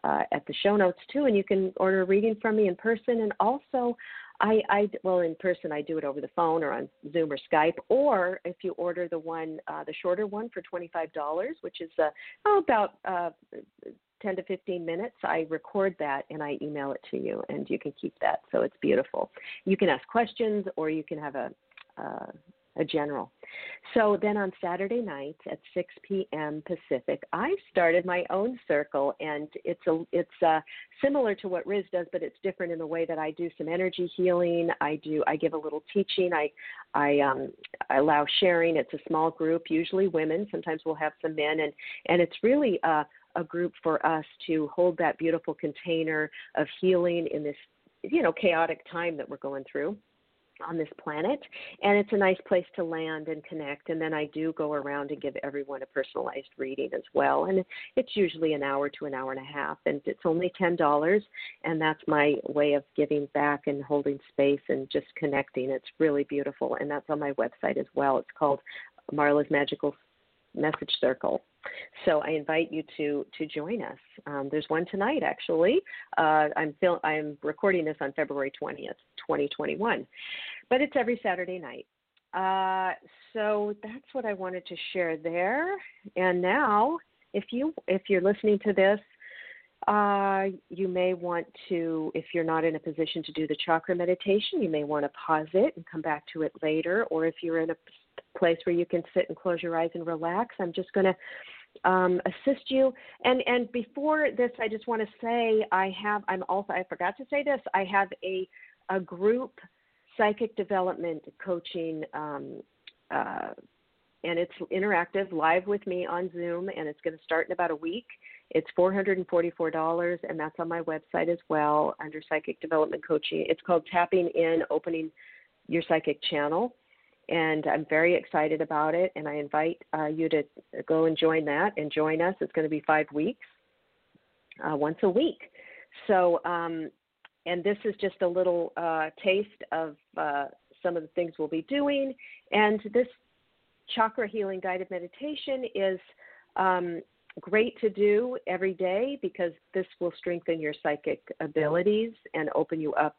uh, 0.05 0.23
at 0.33 0.45
the 0.47 0.55
show 0.63 0.77
notes 0.77 0.99
too 1.13 1.27
and 1.27 1.37
you 1.37 1.45
can 1.45 1.73
order 1.77 2.03
a 2.03 2.05
reading 2.05 2.37
from 2.41 2.57
me 2.57 2.69
in 2.69 2.77
person. 2.77 3.23
And 3.23 3.33
also 3.41 3.97
I, 4.41 4.61
I 4.69 4.91
well 5.03 5.21
in 5.21 5.35
person 5.37 5.73
I 5.73 5.83
do 5.83 5.99
it 5.99 6.05
over 6.05 6.21
the 6.21 6.31
phone 6.35 6.63
or 6.65 6.73
on 6.73 6.89
Zoom 7.13 7.33
or 7.33 7.39
Skype 7.53 7.77
or 7.89 8.41
if 8.45 8.57
you 8.63 8.73
order 8.73 9.09
the 9.09 9.19
one 9.19 9.61
uh, 9.69 9.85
the 9.85 9.95
shorter 10.03 10.27
one 10.27 10.49
for 10.51 10.63
twenty 10.63 10.91
five 10.93 11.13
dollars 11.13 11.57
which 11.61 11.81
is 11.81 11.91
uh, 11.99 12.11
oh, 12.47 12.59
about 12.59 12.95
uh, 13.05 13.31
ten 14.21 14.37
to 14.37 14.43
fifteen 14.45 14.85
minutes 14.85 15.17
I 15.23 15.47
record 15.49 15.95
that 16.01 16.25
and 16.31 16.43
I 16.43 16.59
email 16.61 16.93
it 16.93 17.01
to 17.13 17.17
you 17.17 17.43
and 17.49 17.69
you 17.71 17.79
can 17.79 17.93
keep 18.01 18.15
that. 18.21 18.41
So 18.51 18.63
it's 18.63 18.77
beautiful. 18.81 19.31
You 19.65 19.77
can 19.77 19.89
ask 19.89 20.07
questions 20.09 20.67
or 20.77 20.91
you 20.91 21.05
can 21.05 21.19
have 21.19 21.37
a 21.37 21.51
uh, 21.99 22.27
a 22.77 22.85
general. 22.85 23.31
So 23.95 24.19
then 24.21 24.37
on 24.37 24.53
Saturday 24.61 25.01
nights 25.01 25.41
at 25.51 25.59
6 25.75 25.93
p.m. 26.03 26.63
Pacific, 26.67 27.23
I 27.33 27.55
started 27.71 28.07
my 28.07 28.25
own 28.31 28.59
circle, 28.67 29.15
and 29.21 29.49
it's 29.65 29.87
a 29.87 30.05
it's 30.13 30.43
uh, 30.47 30.61
similar 31.03 31.35
to 31.37 31.49
what 31.49 31.67
Riz 31.67 31.85
does, 31.93 32.07
but 32.13 32.23
it's 32.23 32.37
different 32.43 32.73
in 32.73 32.79
the 32.79 32.87
way 32.87 33.05
that 33.05 33.19
I 33.19 33.33
do 33.33 33.51
some 33.59 33.69
energy 33.69 34.11
healing. 34.17 34.71
I 34.81 34.97
do 34.97 35.23
I 35.27 35.37
give 35.37 35.53
a 35.53 35.59
little 35.59 35.83
teaching. 35.93 36.33
I 36.33 36.51
I 36.95 37.21
um, 37.21 37.53
I 37.91 37.97
allow 37.97 38.25
sharing. 38.41 38.77
It's 38.77 38.93
a 38.95 39.09
small 39.09 39.31
group, 39.31 39.65
usually 39.69 40.09
women. 40.09 40.47
Sometimes 40.51 40.83
we'll 40.87 40.95
have 40.95 41.13
some 41.21 41.35
men, 41.35 41.61
and 41.61 41.73
and 42.07 42.23
it's 42.23 42.37
really 42.43 42.79
a, 42.85 43.05
a 43.37 43.45
group 43.45 43.73
for 43.83 44.05
us 44.07 44.25
to 44.47 44.69
hold 44.75 44.97
that 44.99 45.19
beautiful 45.19 45.55
container 45.55 46.31
of 46.57 46.67
healing 46.81 47.29
in 47.33 47.43
this 47.43 47.57
you 48.03 48.23
know 48.23 48.33
chaotic 48.33 48.81
time 48.91 49.17
that 49.17 49.29
we're 49.29 49.37
going 49.37 49.65
through 49.71 49.97
on 50.69 50.77
this 50.77 50.89
planet 51.03 51.41
and 51.83 51.97
it's 51.97 52.13
a 52.13 52.17
nice 52.17 52.37
place 52.47 52.65
to 52.75 52.85
land 52.85 53.29
and 53.29 53.45
connect 53.45 53.89
and 53.89 54.01
then 54.01 54.15
i 54.15 54.27
do 54.33 54.53
go 54.53 54.73
around 54.73 55.11
and 55.11 55.21
give 55.21 55.37
everyone 55.43 55.83
a 55.83 55.87
personalized 55.87 56.49
reading 56.57 56.91
as 56.95 57.03
well 57.15 57.47
and 57.47 57.65
it's 57.97 58.17
usually 58.17 58.55
an 58.55 58.63
hour 58.63 58.89
to 58.89 59.07
an 59.07 59.15
hour 59.15 59.33
and 59.33 59.41
a 59.41 59.53
half 59.53 59.79
and 59.87 60.01
it's 60.05 60.21
only 60.25 60.53
ten 60.57 60.77
dollars 60.77 61.23
and 61.65 61.81
that's 61.81 62.03
my 62.07 62.35
way 62.49 62.75
of 62.75 62.85
giving 62.97 63.27
back 63.35 63.63
and 63.67 63.83
holding 63.83 64.19
space 64.31 64.61
and 64.69 64.89
just 64.91 65.07
connecting 65.17 65.71
it's 65.71 65.89
really 65.99 66.25
beautiful 66.25 66.77
and 66.81 66.91
that's 66.91 67.09
on 67.09 67.19
my 67.19 67.33
website 67.33 67.77
as 67.77 67.87
well 67.95 68.19
it's 68.19 68.29
called 68.39 68.61
marla's 69.13 69.51
magical 69.51 69.95
message 70.55 70.91
circle 71.01 71.43
so 72.05 72.21
I 72.21 72.31
invite 72.31 72.73
you 72.73 72.83
to 72.97 73.27
to 73.39 73.47
join 73.47 73.83
us. 73.83 73.99
Um, 74.27 74.49
there's 74.51 74.65
one 74.69 74.85
tonight, 74.91 75.23
actually. 75.23 75.81
Uh, 76.19 76.49
I'm 76.57 76.75
fil- 76.81 77.01
I'm 77.05 77.37
recording 77.43 77.85
this 77.85 77.97
on 78.01 78.13
February 78.13 78.53
20th, 78.61 78.91
2021, 79.27 80.07
but 80.71 80.81
it's 80.81 80.93
every 80.97 81.21
Saturday 81.23 81.59
night. 81.59 81.87
Uh, 82.35 82.95
so 83.33 83.75
that's 83.83 84.05
what 84.13 84.25
I 84.25 84.33
wanted 84.33 84.67
to 84.67 84.77
share 84.93 85.17
there. 85.17 85.77
And 86.17 86.41
now, 86.41 86.99
if 87.35 87.45
you 87.51 87.75
if 87.89 88.03
you're 88.09 88.23
listening 88.23 88.59
to 88.65 88.73
this, 88.73 89.01
uh, 89.87 90.47
you 90.71 90.89
may 90.89 91.13
want 91.13 91.47
to, 91.69 92.13
if 92.15 92.27
you're 92.33 92.45
not 92.45 92.65
in 92.65 92.77
a 92.77 92.79
position 92.79 93.23
to 93.25 93.33
do 93.33 93.47
the 93.47 93.57
chakra 93.65 93.95
meditation, 93.95 94.63
you 94.63 94.69
may 94.69 94.85
want 94.85 95.05
to 95.05 95.11
pause 95.11 95.49
it 95.53 95.75
and 95.77 95.85
come 95.91 96.01
back 96.01 96.25
to 96.33 96.43
it 96.43 96.53
later. 96.63 97.05
Or 97.11 97.27
if 97.27 97.35
you're 97.43 97.61
in 97.61 97.71
a 97.71 97.77
place 98.37 98.59
where 98.65 98.75
you 98.75 98.87
can 98.87 99.03
sit 99.15 99.27
and 99.29 99.37
close 99.37 99.63
your 99.63 99.79
eyes 99.79 99.91
and 99.95 100.07
relax. 100.07 100.55
I'm 100.61 100.73
just 100.73 100.93
going 100.93 101.07
to 101.07 101.89
um, 101.89 102.21
assist 102.27 102.71
you. 102.71 102.93
And 103.25 103.43
and 103.47 103.71
before 103.73 104.29
this, 104.37 104.51
I 104.61 104.69
just 104.69 104.87
want 104.87 105.03
to 105.03 105.09
say 105.21 105.65
I 105.73 105.95
have. 106.03 106.23
I'm 106.29 106.45
also. 106.49 106.73
I 106.73 106.85
forgot 106.89 107.17
to 107.19 107.25
say 107.31 107.43
this. 107.43 107.61
I 107.75 107.85
have 107.85 108.09
a 108.23 108.49
a 108.97 109.01
group 109.01 109.59
psychic 110.17 110.55
development 110.57 111.23
coaching. 111.45 112.05
Um, 112.15 112.63
uh, 113.11 113.51
and 114.25 114.39
it's 114.39 114.53
interactive 114.73 115.33
live 115.33 115.67
with 115.67 115.85
me 115.85 116.07
on 116.07 116.31
Zoom, 116.33 116.69
and 116.77 116.87
it's 116.87 117.01
going 117.03 117.17
to 117.17 117.23
start 117.25 117.49
in 117.49 117.53
about 117.53 117.73
a 117.73 117.77
week. 117.77 118.07
It's 118.51 118.69
$444, 118.79 120.19
and 120.29 120.39
that's 120.39 120.55
on 120.61 120.69
my 120.69 120.81
website 120.83 121.29
as 121.29 121.39
well 121.49 121.97
under 122.01 122.23
Psychic 122.29 122.61
Development 122.61 123.05
Coaching. 123.05 123.45
It's 123.49 123.61
called 123.67 123.85
Tapping 123.91 124.29
In 124.29 124.63
Opening 124.71 125.11
Your 125.67 125.83
Psychic 125.89 126.21
Channel 126.31 126.73
and 127.29 127.67
I'm 127.67 127.87
very 127.89 128.15
excited 128.15 128.61
about 128.61 128.95
it. 128.95 129.13
And 129.17 129.29
I 129.29 129.35
invite 129.35 129.83
uh, 129.97 130.07
you 130.07 130.29
to 130.29 130.43
go 130.87 131.07
and 131.07 131.17
join 131.17 131.45
that 131.47 131.73
and 131.77 131.91
join 131.91 132.21
us. 132.21 132.35
It's 132.41 132.53
going 132.53 132.67
to 132.67 132.71
be 132.71 132.83
five 132.87 133.07
weeks, 133.13 133.47
uh, 134.65 134.77
once 134.77 134.99
a 135.03 135.09
week. 135.09 135.39
So, 136.07 136.41
um, 136.45 136.91
and 137.47 137.63
this 137.65 137.79
is 137.85 137.95
just 138.01 138.21
a 138.23 138.27
little 138.27 138.73
uh, 138.77 139.11
taste 139.23 139.49
of 139.73 139.97
uh, 140.17 140.45
some 140.83 140.97
of 140.97 141.03
the 141.03 141.09
things 141.09 141.33
we'll 141.39 141.49
be 141.49 141.67
doing. 141.69 142.15
And 142.53 142.81
this 142.93 143.09
chakra 143.95 144.29
healing 144.29 144.61
guided 144.61 144.91
meditation 144.91 145.65
is 145.75 145.99
um, 146.57 147.03
great 147.41 147.79
to 147.81 147.91
do 147.91 148.37
every 148.47 148.75
day 148.75 149.19
because 149.23 149.53
this 149.75 149.87
will 150.01 150.13
strengthen 150.19 150.61
your 150.61 150.75
psychic 150.83 151.23
abilities 151.41 152.13
and 152.35 152.51
open 152.55 152.81
you 152.81 152.93
up 152.95 153.17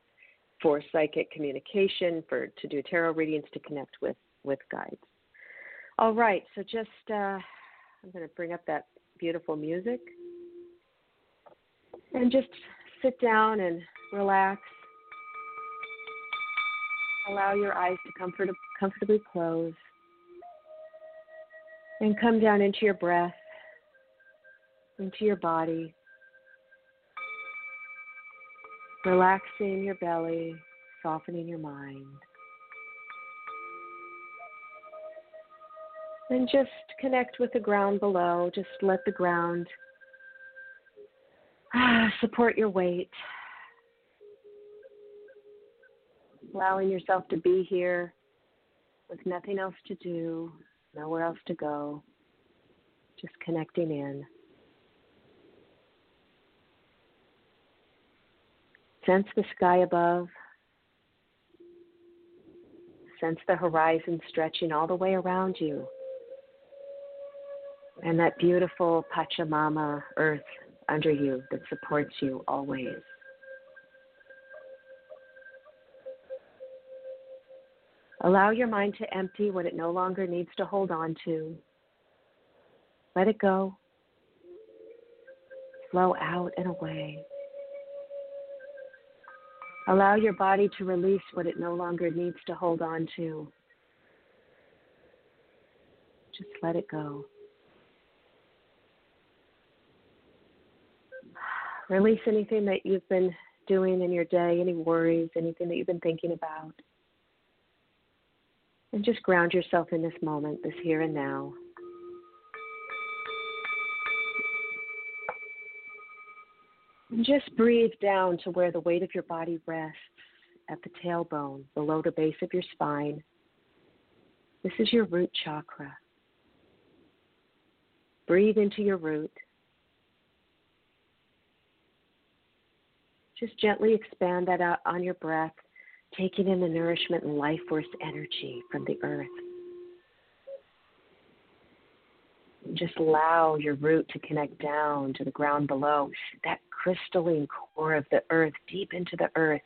for 0.61 0.81
psychic 0.91 1.29
communication, 1.31 2.23
for 2.29 2.47
to 2.47 2.67
do 2.67 2.81
tarot 2.89 3.13
readings, 3.13 3.45
to 3.53 3.59
connect 3.59 3.97
with 4.01 4.15
with 4.43 4.59
guides. 4.71 4.97
All 5.99 6.13
right, 6.13 6.43
so 6.55 6.63
just 6.63 6.89
uh, 7.09 7.13
I'm 8.03 8.11
going 8.11 8.27
to 8.27 8.33
bring 8.35 8.53
up 8.53 8.65
that 8.67 8.87
beautiful 9.19 9.55
music 9.55 9.99
and 12.13 12.31
just 12.31 12.47
sit 13.03 13.19
down 13.19 13.59
and 13.59 13.81
relax. 14.11 14.61
Allow 17.29 17.53
your 17.53 17.73
eyes 17.73 17.97
to 18.05 18.11
comfort, 18.17 18.49
comfortably 18.79 19.21
close 19.31 19.73
and 22.01 22.19
come 22.19 22.39
down 22.39 22.61
into 22.61 22.79
your 22.81 22.95
breath, 22.95 23.33
into 24.99 25.25
your 25.25 25.37
body. 25.37 25.93
relaxing 29.05 29.83
your 29.83 29.95
belly, 29.95 30.55
softening 31.01 31.47
your 31.47 31.59
mind. 31.59 32.05
And 36.29 36.47
just 36.51 36.69
connect 36.99 37.39
with 37.39 37.51
the 37.53 37.59
ground 37.59 37.99
below. 37.99 38.49
Just 38.55 38.67
let 38.81 39.03
the 39.05 39.11
ground 39.11 39.67
support 42.23 42.57
your 42.57 42.69
weight. 42.69 43.09
Allowing 46.55 46.89
yourself 46.89 47.27
to 47.27 47.37
be 47.37 47.67
here 47.69 48.13
with 49.09 49.19
nothing 49.25 49.59
else 49.59 49.75
to 49.87 49.95
do, 49.95 50.53
nowhere 50.95 51.23
else 51.23 51.37
to 51.47 51.53
go. 51.53 52.01
Just 53.19 53.33
connecting 53.43 53.91
in. 53.91 54.25
Sense 59.05 59.27
the 59.35 59.43
sky 59.55 59.77
above. 59.77 60.27
Sense 63.19 63.39
the 63.47 63.55
horizon 63.55 64.19
stretching 64.29 64.71
all 64.71 64.87
the 64.87 64.95
way 64.95 65.13
around 65.13 65.57
you. 65.59 65.85
And 68.03 68.17
that 68.19 68.37
beautiful 68.37 69.05
Pachamama 69.15 70.01
earth 70.17 70.41
under 70.89 71.11
you 71.11 71.43
that 71.51 71.61
supports 71.69 72.13
you 72.21 72.43
always. 72.47 72.95
Allow 78.21 78.51
your 78.51 78.67
mind 78.67 78.95
to 78.99 79.17
empty 79.17 79.51
what 79.51 79.65
it 79.65 79.75
no 79.75 79.91
longer 79.91 80.25
needs 80.25 80.49
to 80.57 80.65
hold 80.65 80.91
on 80.91 81.15
to. 81.25 81.55
Let 83.15 83.27
it 83.27 83.37
go. 83.37 83.75
Flow 85.91 86.15
out 86.19 86.51
and 86.57 86.67
away. 86.67 87.19
Allow 89.89 90.15
your 90.15 90.33
body 90.33 90.69
to 90.77 90.85
release 90.85 91.21
what 91.33 91.45
it 91.45 91.59
no 91.59 91.75
longer 91.75 92.09
needs 92.09 92.37
to 92.47 92.55
hold 92.55 92.81
on 92.81 93.07
to. 93.17 93.47
Just 96.37 96.49
let 96.63 96.77
it 96.77 96.87
go. 96.89 97.25
release 101.93 102.19
anything 102.27 102.65
that 102.65 102.85
you've 102.85 103.07
been 103.09 103.33
doing 103.67 104.01
in 104.01 104.11
your 104.11 104.25
day, 104.25 104.59
any 104.59 104.73
worries, 104.73 105.29
anything 105.37 105.67
that 105.69 105.75
you've 105.75 105.87
been 105.87 105.99
thinking 105.99 106.33
about. 106.33 106.73
And 108.91 109.03
just 109.03 109.21
ground 109.23 109.53
yourself 109.53 109.87
in 109.91 110.01
this 110.01 110.13
moment, 110.21 110.61
this 110.63 110.73
here 110.83 111.01
and 111.01 111.13
now. 111.13 111.53
And 117.11 117.25
just 117.25 117.55
breathe 117.55 117.91
down 118.01 118.39
to 118.43 118.51
where 118.51 118.71
the 118.71 118.79
weight 118.79 119.03
of 119.03 119.13
your 119.13 119.23
body 119.23 119.59
rests 119.65 119.97
at 120.69 120.79
the 120.81 120.89
tailbone, 121.03 121.63
below 121.75 122.01
the 122.01 122.11
base 122.11 122.35
of 122.41 122.53
your 122.53 122.63
spine. 122.71 123.23
This 124.63 124.73
is 124.79 124.91
your 124.91 125.05
root 125.05 125.29
chakra. 125.43 125.95
Breathe 128.25 128.57
into 128.57 128.81
your 128.81 128.97
root. 128.97 129.31
Just 133.43 133.59
gently 133.59 133.93
expand 133.93 134.47
that 134.47 134.61
out 134.61 134.79
on 134.85 135.03
your 135.03 135.15
breath, 135.15 135.51
taking 136.17 136.47
in 136.47 136.61
the 136.61 136.67
nourishment 136.69 137.25
and 137.25 137.37
life 137.37 137.59
force 137.67 137.83
energy 138.01 138.63
from 138.71 138.85
the 138.85 138.97
earth. 139.03 139.27
Just 142.73 142.95
allow 142.99 143.57
your 143.57 143.73
root 143.75 144.07
to 144.13 144.19
connect 144.19 144.61
down 144.61 145.13
to 145.15 145.25
the 145.25 145.31
ground 145.31 145.67
below, 145.67 146.09
that 146.45 146.59
crystalline 146.69 147.45
core 147.47 147.95
of 147.95 148.05
the 148.11 148.23
earth, 148.29 148.53
deep 148.71 148.93
into 148.93 149.17
the 149.17 149.29
earth, 149.35 149.61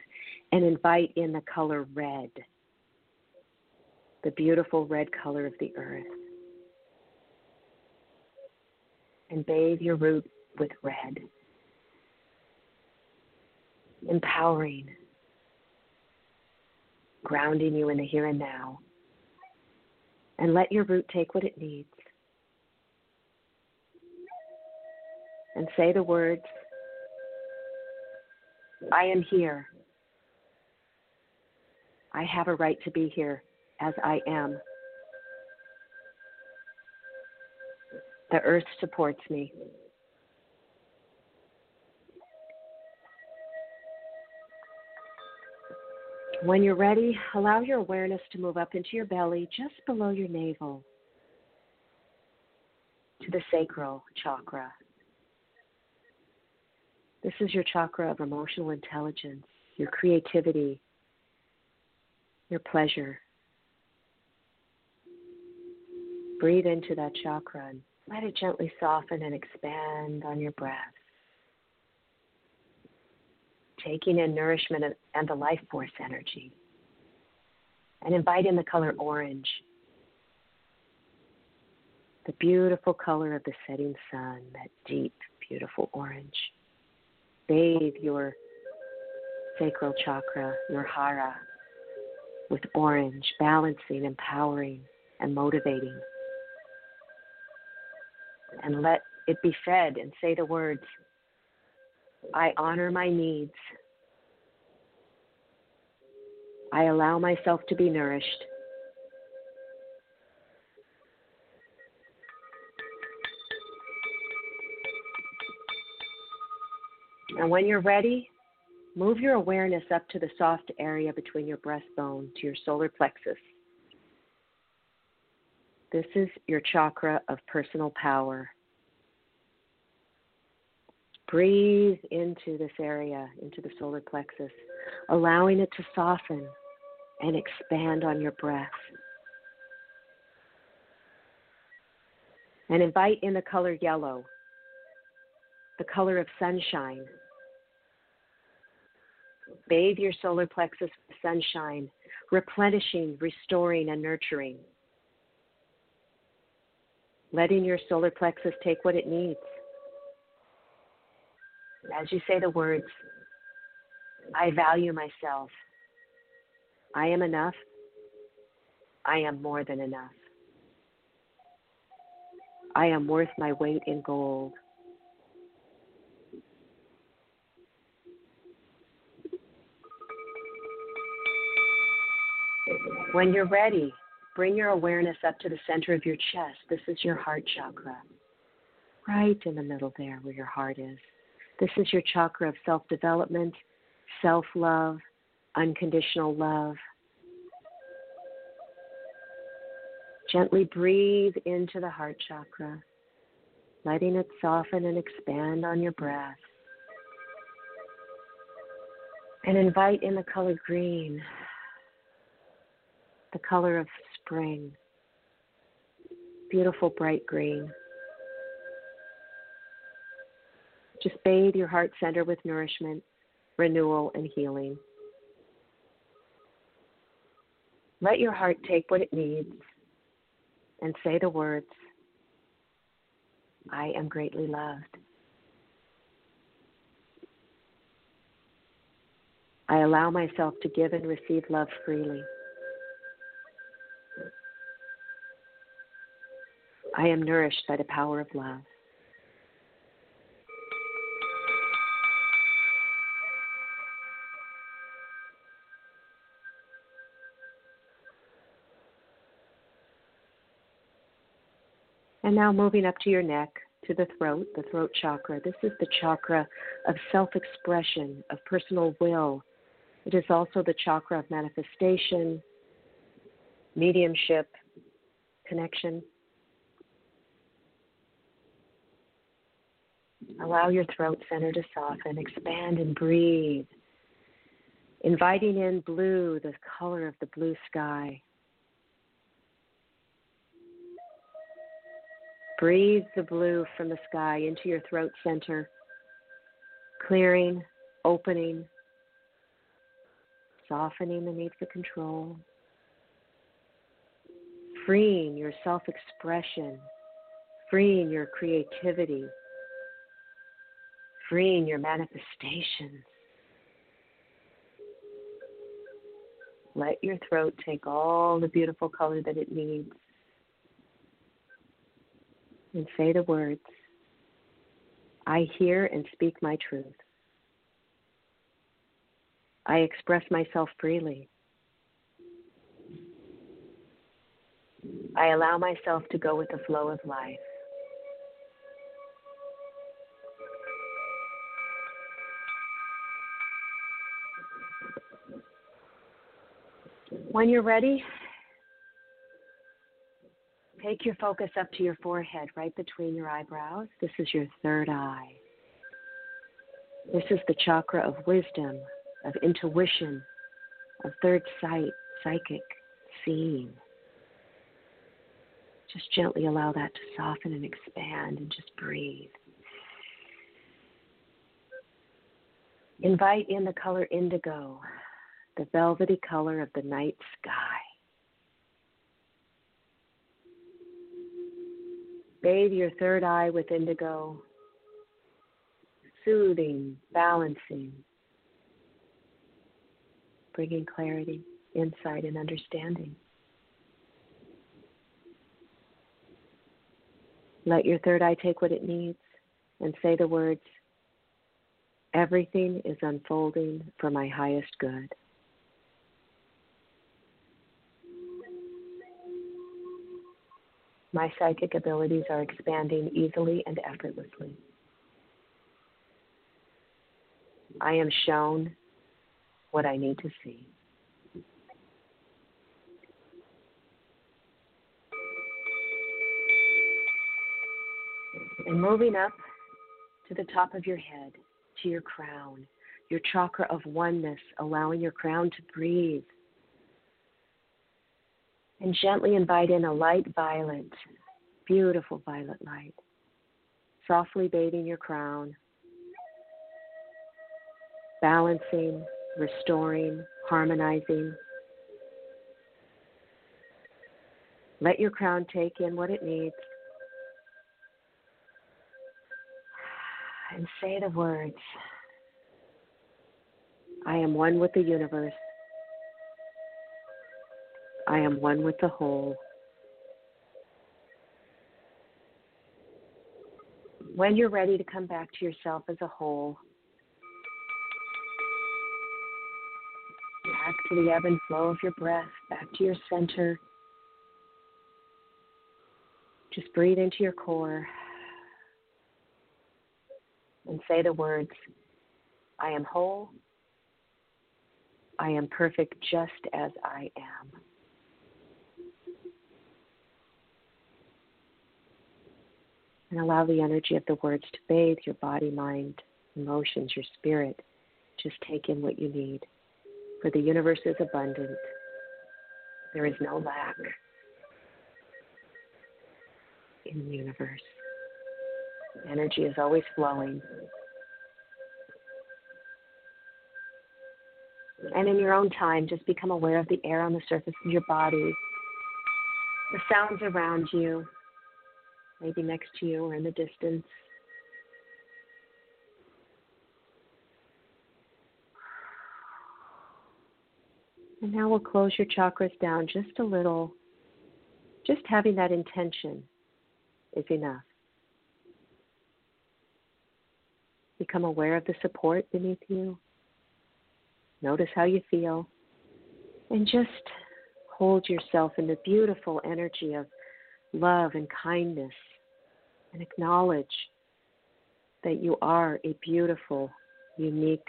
and 0.51 0.65
invite 0.65 1.13
in 1.15 1.31
the 1.31 1.41
color 1.41 1.85
red, 1.93 2.31
the 4.23 4.31
beautiful 4.31 4.87
red 4.87 5.07
color 5.11 5.45
of 5.45 5.53
the 5.59 5.71
earth. 5.77 6.03
And 9.29 9.45
bathe 9.45 9.81
your 9.81 9.97
root 9.97 10.27
with 10.57 10.71
red, 10.81 11.19
empowering, 14.09 14.89
grounding 17.23 17.75
you 17.75 17.89
in 17.89 17.97
the 17.97 18.05
here 18.05 18.27
and 18.27 18.39
now. 18.39 18.79
And 20.39 20.53
let 20.53 20.71
your 20.71 20.83
root 20.83 21.05
take 21.13 21.33
what 21.33 21.43
it 21.43 21.57
needs. 21.57 21.89
and 25.57 25.67
say 25.75 25.91
the 25.91 26.03
words 26.03 26.43
I 28.93 29.05
am 29.05 29.25
here. 29.31 29.65
I 32.13 32.23
have 32.23 32.47
a 32.47 32.55
right 32.55 32.77
to 32.83 32.91
be 32.91 33.11
here 33.15 33.43
as 33.81 33.93
I 34.03 34.19
am. 34.27 34.59
The 38.29 38.39
earth 38.41 38.63
supports 38.79 39.19
me. 39.31 39.51
When 46.43 46.61
you're 46.61 46.75
ready, 46.75 47.17
allow 47.33 47.61
your 47.61 47.79
awareness 47.79 48.21
to 48.31 48.39
move 48.39 48.57
up 48.57 48.75
into 48.75 48.89
your 48.91 49.05
belly, 49.05 49.49
just 49.55 49.73
below 49.85 50.09
your 50.09 50.27
navel, 50.27 50.83
to 53.23 53.31
the 53.31 53.41
sacral 53.51 54.03
chakra. 54.23 54.71
This 57.23 57.33
is 57.39 57.53
your 57.53 57.63
chakra 57.63 58.11
of 58.11 58.19
emotional 58.19 58.69
intelligence, 58.69 59.45
your 59.77 59.89
creativity, 59.89 60.79
your 62.49 62.59
pleasure. 62.59 63.19
Breathe 66.39 66.67
into 66.67 66.93
that 66.95 67.13
chakra 67.23 67.69
and 67.69 67.81
let 68.07 68.23
it 68.23 68.37
gently 68.37 68.71
soften 68.79 69.23
and 69.23 69.33
expand 69.33 70.23
on 70.23 70.39
your 70.39 70.51
breath. 70.51 70.75
Taking 73.87 74.19
in 74.19 74.35
nourishment 74.35 74.83
and 75.15 75.29
the 75.29 75.35
life 75.35 75.61
force 75.71 75.91
energy. 76.03 76.51
And 78.03 78.13
invite 78.13 78.45
in 78.45 78.57
the 78.57 78.63
color 78.63 78.93
orange, 78.99 79.47
the 82.25 82.33
beautiful 82.33 82.93
color 82.93 83.35
of 83.35 83.43
the 83.45 83.53
setting 83.65 83.95
sun, 84.11 84.41
that 84.53 84.69
deep, 84.85 85.13
beautiful 85.47 85.89
orange 85.93 86.35
bathe 87.47 87.93
your 88.01 88.33
sacral 89.57 89.93
chakra, 90.03 90.53
your 90.69 90.83
hara, 90.83 91.33
with 92.49 92.61
orange, 92.75 93.25
balancing, 93.39 94.03
empowering, 94.03 94.81
and 95.21 95.33
motivating. 95.33 95.97
And 98.63 98.81
let 98.81 99.01
it 99.27 99.37
be 99.41 99.55
fed 99.65 99.97
and 99.97 100.11
say 100.21 100.35
the 100.35 100.45
words 100.45 100.81
I 102.33 102.53
honor 102.57 102.91
my 102.91 103.09
needs. 103.09 103.53
I 106.73 106.85
allow 106.85 107.17
myself 107.17 107.61
to 107.69 107.75
be 107.75 107.89
nourished. 107.89 108.43
And 117.39 117.49
when 117.49 117.67
you're 117.67 117.81
ready, 117.81 118.29
move 118.95 119.19
your 119.19 119.35
awareness 119.35 119.83
up 119.93 120.07
to 120.09 120.19
the 120.19 120.29
soft 120.37 120.71
area 120.79 121.13
between 121.13 121.45
your 121.45 121.57
breastbone 121.57 122.33
to 122.35 122.41
your 122.41 122.55
solar 122.65 122.89
plexus. 122.89 123.37
This 125.91 126.05
is 126.15 126.27
your 126.47 126.61
chakra 126.71 127.21
of 127.29 127.37
personal 127.47 127.93
power. 128.01 128.49
Breathe 131.29 131.99
into 132.11 132.57
this 132.57 132.71
area, 132.79 133.29
into 133.41 133.61
the 133.61 133.69
solar 133.79 133.99
plexus, 133.99 134.51
allowing 135.09 135.59
it 135.59 135.69
to 135.75 135.83
soften 135.93 136.47
and 137.21 137.35
expand 137.35 138.03
on 138.03 138.21
your 138.21 138.31
breath. 138.33 138.69
And 142.69 142.81
invite 142.81 143.19
in 143.23 143.33
the 143.33 143.41
color 143.41 143.77
yellow, 143.81 144.23
the 145.77 145.85
color 145.85 146.17
of 146.17 146.27
sunshine. 146.39 147.05
Bathe 149.69 149.97
your 149.97 150.13
solar 150.21 150.47
plexus 150.47 150.89
with 151.07 151.17
sunshine, 151.21 151.89
replenishing, 152.31 153.17
restoring, 153.19 153.89
and 153.89 154.01
nurturing. 154.01 154.57
Letting 157.33 157.65
your 157.65 157.79
solar 157.89 158.11
plexus 158.11 158.53
take 158.63 158.83
what 158.83 158.95
it 158.95 159.07
needs. 159.07 159.39
As 161.95 162.11
you 162.11 162.19
say 162.27 162.39
the 162.39 162.49
words, 162.49 162.85
I 164.35 164.51
value 164.51 164.93
myself. 164.93 165.49
I 166.95 167.07
am 167.07 167.21
enough. 167.21 167.53
I 169.05 169.19
am 169.19 169.41
more 169.41 169.63
than 169.63 169.79
enough. 169.79 170.11
I 172.75 172.87
am 172.87 173.07
worth 173.07 173.29
my 173.37 173.53
weight 173.53 173.81
in 173.87 174.01
gold. 174.01 174.53
When 183.13 183.33
you're 183.33 183.47
ready, 183.47 183.93
bring 184.35 184.55
your 184.55 184.69
awareness 184.69 185.17
up 185.25 185.39
to 185.39 185.49
the 185.49 185.57
center 185.65 185.93
of 185.93 186.05
your 186.05 186.17
chest. 186.33 186.57
This 186.69 186.81
is 186.87 186.97
your 187.03 187.15
heart 187.15 187.43
chakra, 187.55 187.97
right 189.07 189.39
in 189.45 189.55
the 189.55 189.63
middle 189.63 189.93
there 189.97 190.19
where 190.21 190.35
your 190.35 190.45
heart 190.45 190.77
is. 190.77 190.99
This 191.59 191.69
is 191.77 191.91
your 191.91 192.03
chakra 192.13 192.49
of 192.49 192.55
self 192.65 192.83
development, 192.87 193.53
self 194.21 194.45
love, 194.55 194.99
unconditional 195.55 196.35
love. 196.35 196.75
Gently 200.31 200.65
breathe 200.65 201.35
into 201.45 201.79
the 201.79 201.89
heart 201.89 202.17
chakra, 202.27 202.81
letting 203.85 204.15
it 204.17 204.27
soften 204.41 204.85
and 204.85 204.97
expand 204.97 205.65
on 205.65 205.81
your 205.81 205.93
breath. 205.93 206.35
And 209.45 209.57
invite 209.57 210.03
in 210.03 210.13
the 210.13 210.23
color 210.23 210.59
green, 210.65 211.21
the 213.31 213.39
color 213.39 213.79
of 213.79 213.87
spring. 214.19 214.71
Beautiful 216.51 216.89
bright 216.89 217.25
green. 217.25 217.71
Just 221.07 221.23
bathe 221.23 221.55
your 221.55 221.67
heart 221.67 221.91
center 222.01 222.25
with 222.25 222.39
nourishment, 222.43 223.01
renewal, 223.55 224.11
and 224.13 224.27
healing. 224.35 224.77
Let 228.01 228.19
your 228.19 228.33
heart 228.33 228.57
take 228.67 228.91
what 228.91 229.01
it 229.01 229.13
needs 229.13 229.53
and 230.81 230.93
say 231.03 231.17
the 231.17 231.29
words 231.29 231.67
I 233.71 233.93
am 233.95 234.09
greatly 234.09 234.47
loved. 234.47 234.97
I 239.69 239.79
allow 239.79 240.09
myself 240.09 240.55
to 240.61 240.69
give 240.69 240.91
and 240.91 241.05
receive 241.05 241.43
love 241.49 241.67
freely. 241.85 242.21
I 246.97 247.07
am 247.07 247.21
nourished 247.21 247.63
by 247.67 247.77
the 247.77 247.85
power 247.85 248.19
of 248.19 248.27
love. 248.33 248.61
And 262.27 262.35
now 262.35 262.51
moving 262.51 262.85
up 262.85 262.95
to 263.05 263.09
your 263.09 263.23
neck, 263.23 263.47
to 263.85 263.93
the 263.93 264.05
throat, 264.17 264.47
the 264.53 264.63
throat 264.63 264.91
chakra. 265.01 265.39
This 265.45 265.53
is 265.63 265.71
the 265.79 265.87
chakra 266.01 266.45
of 266.85 266.95
self 267.09 267.29
expression, 267.35 268.21
of 268.29 268.43
personal 268.43 268.93
will. 268.99 269.41
It 270.05 270.13
is 270.13 270.25
also 270.29 270.61
the 270.61 270.75
chakra 270.83 271.19
of 271.19 271.31
manifestation, 271.31 272.43
mediumship, 273.77 274.49
connection. 275.47 276.03
Allow 280.43 280.67
your 280.67 280.83
throat 280.97 281.23
center 281.29 281.53
to 281.53 281.63
soften, 281.73 282.17
expand, 282.17 282.79
and 282.79 282.93
breathe. 282.93 283.67
Inviting 285.05 285.59
in 285.59 285.79
blue, 285.79 286.41
the 286.43 286.51
color 286.77 287.07
of 287.07 287.15
the 287.21 287.27
blue 287.27 287.55
sky. 287.71 288.21
Breathe 292.59 293.03
the 293.15 293.21
blue 293.21 293.65
from 293.75 293.89
the 293.89 293.97
sky 294.09 294.37
into 294.37 294.67
your 294.67 294.81
throat 294.89 295.11
center, 295.23 295.69
clearing, 297.07 297.63
opening, 298.03 298.65
softening 300.67 301.25
the 301.25 301.31
need 301.31 301.51
for 301.59 301.67
control, 301.67 302.35
freeing 304.87 305.37
your 305.37 305.53
self 305.63 305.83
expression, 305.87 306.79
freeing 307.69 308.09
your 308.09 308.25
creativity, 308.25 309.25
freeing 311.29 311.67
your 311.67 311.77
manifestations. 311.77 313.03
Let 316.73 317.03
your 317.03 317.17
throat 317.29 317.53
take 317.63 317.85
all 317.85 318.39
the 318.39 318.47
beautiful 318.47 318.89
color 318.89 319.21
that 319.21 319.37
it 319.37 319.51
needs 319.51 319.91
and 322.77 322.87
say 322.95 323.11
the 323.11 323.23
words 323.23 323.59
I 325.25 325.47
hear 325.57 325.87
and 325.87 326.05
speak 326.13 326.35
my 326.41 326.57
truth. 326.69 326.85
I 329.65 329.79
express 329.79 330.23
myself 330.31 330.69
freely. 330.79 331.27
I 335.17 335.29
allow 335.29 335.57
myself 335.57 336.03
to 336.11 336.19
go 336.19 336.35
with 336.35 336.49
the 336.51 336.59
flow 336.59 336.89
of 336.89 336.99
life. 337.03 337.35
When 347.31 347.49
you're 347.49 347.63
ready, 347.63 348.03
take 350.87 351.05
your 351.05 351.15
focus 351.15 351.49
up 351.59 351.71
to 351.73 351.83
your 351.83 351.97
forehead, 352.01 352.47
right 352.55 352.73
between 352.75 353.13
your 353.13 353.29
eyebrows. 353.29 353.87
This 353.99 354.11
is 354.19 354.33
your 354.33 354.45
third 354.63 354.89
eye. 354.89 355.33
This 357.11 357.23
is 357.29 357.39
the 357.47 357.55
chakra 357.65 358.07
of 358.07 358.15
wisdom, 358.25 358.77
of 359.25 359.33
intuition, 359.41 360.21
of 361.03 361.11
third 361.21 361.41
sight, 361.59 361.91
psychic, 362.23 362.61
seeing. 363.25 363.69
Just 365.91 366.13
gently 366.13 366.45
allow 366.45 366.71
that 366.73 366.93
to 366.93 366.99
soften 367.17 367.53
and 367.53 367.65
expand 367.65 368.39
and 368.39 368.51
just 368.55 368.75
breathe. 368.77 369.29
Invite 373.01 373.45
in 373.49 373.63
the 373.63 373.73
color 373.73 374.07
indigo, 374.09 374.79
the 375.55 375.67
velvety 375.71 376.19
color 376.27 376.61
of 376.61 376.69
the 376.75 376.81
night 376.81 377.15
sky. 377.39 377.86
Bathe 382.41 382.71
your 382.71 382.91
third 382.99 383.23
eye 383.23 383.49
with 383.49 383.71
indigo, 383.71 384.41
soothing, 386.23 386.97
balancing, 387.13 387.91
bringing 390.53 390.85
clarity, 390.85 391.41
insight, 391.73 392.23
and 392.23 392.37
understanding. 392.37 393.15
Let 397.65 397.85
your 397.85 397.99
third 397.99 398.21
eye 398.21 398.35
take 398.35 398.61
what 398.61 398.71
it 398.71 398.87
needs 398.87 399.17
and 399.81 399.93
say 400.01 400.15
the 400.15 400.27
words 400.27 400.61
Everything 402.13 402.81
is 402.85 402.97
unfolding 403.01 403.83
for 403.99 404.09
my 404.09 404.27
highest 404.27 404.75
good. 404.79 405.13
My 411.13 411.31
psychic 411.39 411.73
abilities 411.73 412.23
are 412.29 412.41
expanding 412.41 413.09
easily 413.13 413.63
and 413.65 413.79
effortlessly. 413.85 414.57
I 417.81 417.93
am 417.93 418.09
shown 418.25 418.75
what 419.71 419.85
I 419.85 419.97
need 419.97 420.17
to 420.19 420.29
see. 420.43 420.65
And 428.65 428.81
moving 428.81 429.15
up 429.15 429.31
to 430.27 430.33
the 430.33 430.43
top 430.53 430.73
of 430.73 430.85
your 430.85 430.97
head, 430.97 431.31
to 431.83 431.89
your 431.89 432.01
crown, 432.01 432.67
your 433.09 433.21
chakra 433.31 433.65
of 433.69 433.81
oneness, 433.85 434.39
allowing 434.59 434.99
your 434.99 435.11
crown 435.11 435.49
to 435.51 435.73
breathe. 435.73 436.23
And 438.79 438.95
gently 439.01 439.35
invite 439.35 439.71
in 439.71 439.85
a 439.85 439.93
light 439.93 440.25
violet, 440.35 440.91
beautiful 441.65 442.21
violet 442.25 442.63
light, 442.63 442.93
softly 444.07 444.47
bathing 444.47 444.85
your 444.85 444.97
crown, 444.97 445.55
balancing, 448.21 449.03
restoring, 449.37 450.23
harmonizing. 450.47 451.33
Let 454.79 454.99
your 454.99 455.09
crown 455.09 455.45
take 455.51 455.79
in 455.79 455.95
what 455.95 456.11
it 456.11 456.23
needs. 456.23 456.55
And 460.55 460.67
say 460.81 460.99
the 460.99 461.09
words 461.09 461.55
I 464.05 464.15
am 464.15 464.33
one 464.33 464.59
with 464.59 464.71
the 464.73 464.81
universe. 464.81 465.33
I 468.17 468.21
am 468.21 468.41
one 468.41 468.63
with 468.63 468.75
the 468.81 468.87
whole. 468.87 469.35
When 474.15 474.35
you're 474.35 474.49
ready 474.49 474.75
to 474.75 474.83
come 474.83 475.05
back 475.05 475.29
to 475.37 475.45
yourself 475.45 475.83
as 475.87 475.97
a 476.01 476.07
whole, 476.07 476.57
back 480.45 480.73
to 480.89 480.95
the 480.95 481.11
ebb 481.11 481.25
and 481.25 481.39
flow 481.47 481.65
of 481.65 481.77
your 481.83 481.91
breath, 481.99 482.25
back 482.49 482.65
to 482.77 482.83
your 482.83 482.95
center. 483.07 483.59
Just 486.55 486.73
breathe 486.73 486.97
into 486.97 487.17
your 487.19 487.33
core 487.33 487.85
and 490.65 490.79
say 490.87 491.03
the 491.03 491.13
words 491.13 491.51
I 492.59 492.71
am 492.71 492.83
whole. 492.83 493.29
I 495.19 495.29
am 495.29 495.47
perfect 495.49 495.93
just 496.09 496.31
as 496.55 496.71
I 496.83 497.11
am. 497.15 497.61
And 503.09 503.19
allow 503.19 503.45
the 503.45 503.61
energy 503.61 503.95
of 503.95 504.03
the 504.07 504.17
words 504.21 504.43
to 504.51 504.59
bathe 504.67 504.97
your 505.05 505.15
body, 505.15 505.49
mind, 505.49 506.01
emotions, 506.35 506.91
your 506.95 507.05
spirit. 507.17 507.61
Just 508.21 508.35
take 508.49 508.69
in 508.69 508.81
what 508.81 508.99
you 508.99 509.09
need. 509.09 509.41
For 510.21 510.29
the 510.31 510.39
universe 510.39 510.79
is 510.85 510.95
abundant. 510.99 511.57
There 512.93 513.05
is 513.05 513.15
no 513.21 513.37
lack 513.37 513.75
in 516.85 517.05
the 517.05 517.15
universe. 517.15 517.61
Energy 519.09 519.43
is 519.43 519.55
always 519.57 519.83
flowing. 519.95 520.41
And 524.95 525.07
in 525.07 525.17
your 525.17 525.33
own 525.33 525.49
time, 525.51 525.87
just 525.87 526.05
become 526.05 526.31
aware 526.31 526.59
of 526.59 526.67
the 526.67 526.79
air 526.83 527.01
on 527.01 527.13
the 527.13 527.21
surface 527.27 527.53
of 527.65 527.71
your 527.71 527.83
body, 527.87 528.33
the 529.73 529.79
sounds 529.91 530.21
around 530.21 530.69
you, 530.71 531.05
maybe 532.21 532.41
next 532.41 532.69
to 532.79 532.85
you 532.85 533.05
or 533.05 533.15
in 533.15 533.23
the 533.23 533.31
distance. 533.31 533.85
And 541.21 541.33
now 541.33 541.49
we'll 541.49 541.59
close 541.59 541.91
your 541.97 542.07
chakras 542.07 542.57
down 542.59 542.87
just 542.87 543.19
a 543.19 543.23
little. 543.23 543.73
Just 544.85 545.01
having 545.05 545.35
that 545.35 545.51
intention 545.51 546.23
is 547.15 547.25
enough. 547.29 547.61
Become 550.99 551.25
aware 551.25 551.55
of 551.57 551.65
the 551.65 551.75
support 551.81 552.29
beneath 552.31 552.61
you. 552.67 552.97
Notice 554.41 554.69
how 554.73 554.83
you 554.85 555.01
feel. 555.09 555.47
And 556.49 556.65
just 556.65 556.87
hold 557.75 558.07
yourself 558.07 558.53
in 558.57 558.67
the 558.67 558.77
beautiful 558.85 559.41
energy 559.43 559.93
of 559.93 560.05
love 560.73 561.11
and 561.15 561.27
kindness 561.43 561.93
and 562.93 563.01
acknowledge 563.01 563.65
that 565.03 565.21
you 565.21 565.37
are 565.41 565.79
a 565.85 565.95
beautiful, 566.03 566.69
unique 567.17 567.67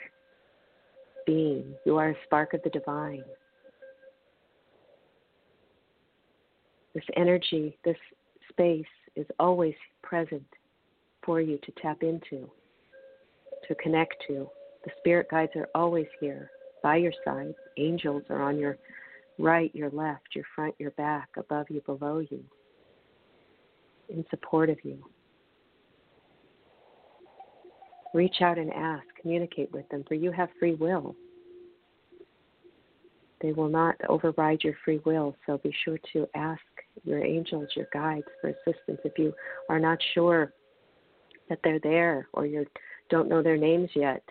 being. 1.26 1.74
You 1.84 1.96
are 1.96 2.11
a 2.11 2.16
spark 2.24 2.54
of 2.54 2.62
the 2.62 2.70
divine. 2.70 3.22
This 6.94 7.04
energy, 7.16 7.78
this 7.84 7.96
space 8.50 8.87
is 9.14 9.26
always 9.38 9.74
present 10.02 10.46
for 11.24 11.40
you 11.40 11.58
to 11.58 11.72
tap 11.82 12.02
into, 12.02 12.50
to 13.68 13.74
connect 13.76 14.14
to. 14.26 14.48
The 14.84 14.90
spirit 14.98 15.28
guides 15.30 15.52
are 15.54 15.68
always 15.74 16.06
here 16.20 16.50
by 16.82 16.96
your 16.96 17.12
side. 17.24 17.54
Angels 17.76 18.22
are 18.30 18.42
on 18.42 18.58
your 18.58 18.78
right, 19.38 19.72
your 19.74 19.90
left, 19.90 20.34
your 20.34 20.44
front, 20.54 20.74
your 20.78 20.92
back, 20.92 21.28
above 21.37 21.66
you, 21.68 21.82
below 21.82 22.18
you, 22.18 22.42
in 24.09 24.25
support 24.31 24.71
of 24.71 24.79
you. 24.83 24.99
Reach 28.14 28.37
out 28.40 28.59
and 28.59 28.73
ask, 28.73 29.05
communicate 29.21 29.71
with 29.73 29.88
them, 29.90 30.05
for 30.09 30.14
you 30.14 30.33
have 30.33 30.49
free 30.59 30.75
will. 30.75 31.14
They 33.40 33.53
will 33.53 33.68
not 33.68 33.97
override 34.09 34.64
your 34.64 34.75
free 34.85 35.01
will, 35.05 35.37
so 35.47 35.59
be 35.59 35.73
sure 35.85 35.99
to 36.12 36.27
ask 36.35 36.61
your 37.05 37.25
angels, 37.25 37.68
your 37.77 37.87
guides 37.92 38.27
for 38.40 38.49
assistance 38.49 39.01
if 39.05 39.16
you 39.18 39.33
are 39.68 39.79
not 39.79 39.99
sure 40.14 40.53
that 41.49 41.61
they're 41.62 41.79
there 41.79 42.29
or 42.33 42.47
you 42.47 42.66
don't 43.11 43.29
know 43.29 43.42
their 43.42 43.57
names 43.57 43.90
yet. 43.94 44.23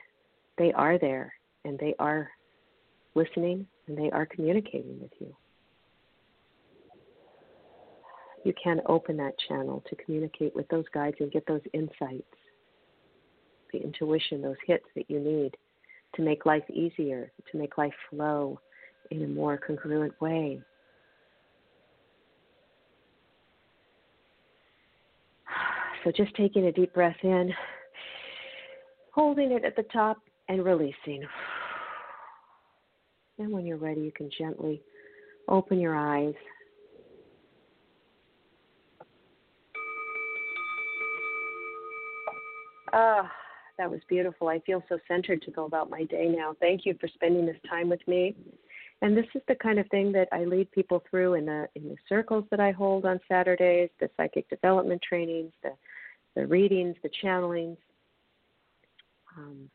They 0.57 0.73
are 0.73 0.97
there 0.97 1.33
and 1.63 1.79
they 1.79 1.95
are 1.99 2.29
listening 3.15 3.65
and 3.87 3.97
they 3.97 4.11
are 4.11 4.25
communicating 4.25 4.99
with 4.99 5.11
you. 5.19 5.33
You 8.43 8.53
can 8.61 8.81
open 8.85 9.17
that 9.17 9.33
channel 9.47 9.83
to 9.89 9.95
communicate 9.95 10.55
with 10.55 10.67
those 10.69 10.85
guides 10.93 11.17
and 11.19 11.31
get 11.31 11.45
those 11.47 11.61
insights, 11.73 12.23
the 13.73 13.79
intuition, 13.79 14.41
those 14.41 14.55
hits 14.65 14.85
that 14.95 15.09
you 15.09 15.19
need 15.19 15.57
to 16.15 16.21
make 16.21 16.45
life 16.45 16.63
easier, 16.69 17.31
to 17.51 17.57
make 17.57 17.77
life 17.77 17.93
flow 18.09 18.59
in 19.11 19.23
a 19.23 19.27
more 19.27 19.57
congruent 19.57 20.19
way. 20.21 20.61
So 26.03 26.11
just 26.11 26.33
taking 26.35 26.67
a 26.67 26.71
deep 26.71 26.93
breath 26.93 27.17
in, 27.23 27.51
holding 29.11 29.51
it 29.51 29.65
at 29.65 29.75
the 29.75 29.83
top, 29.91 30.17
and 30.47 30.63
releasing. 30.63 31.23
And 33.39 33.51
when 33.51 33.65
you're 33.67 33.77
ready, 33.77 34.01
you 34.01 34.11
can 34.11 34.31
gently 34.35 34.81
open 35.47 35.79
your 35.79 35.95
eyes. 35.95 36.33
Ah, 42.93 43.31
that 43.77 43.89
was 43.89 43.99
beautiful. 44.07 44.47
I 44.47 44.59
feel 44.59 44.83
so 44.89 44.97
centered 45.07 45.41
to 45.43 45.51
go 45.51 45.65
about 45.65 45.89
my 45.89 46.03
day 46.05 46.27
now. 46.27 46.55
Thank 46.59 46.85
you 46.85 46.95
for 46.99 47.07
spending 47.07 47.45
this 47.45 47.57
time 47.69 47.89
with 47.89 48.05
me. 48.07 48.35
And 49.01 49.15
this 49.15 49.25
is 49.35 49.41
the 49.47 49.55
kind 49.55 49.77
of 49.77 49.87
thing 49.89 50.11
that 50.13 50.27
I 50.31 50.45
lead 50.45 50.71
people 50.71 51.03
through 51.09 51.35
in 51.35 51.45
the 51.45 51.67
in 51.75 51.87
the 51.89 51.97
circles 52.09 52.45
that 52.49 52.59
I 52.59 52.71
hold 52.71 53.05
on 53.05 53.19
Saturdays, 53.27 53.89
the 53.99 54.09
psychic 54.17 54.49
development 54.49 55.01
trainings, 55.07 55.53
the 55.61 55.73
the 56.35 56.47
readings, 56.47 56.95
the 57.03 57.09
channelings. 57.23 57.77
Um, 59.37 59.69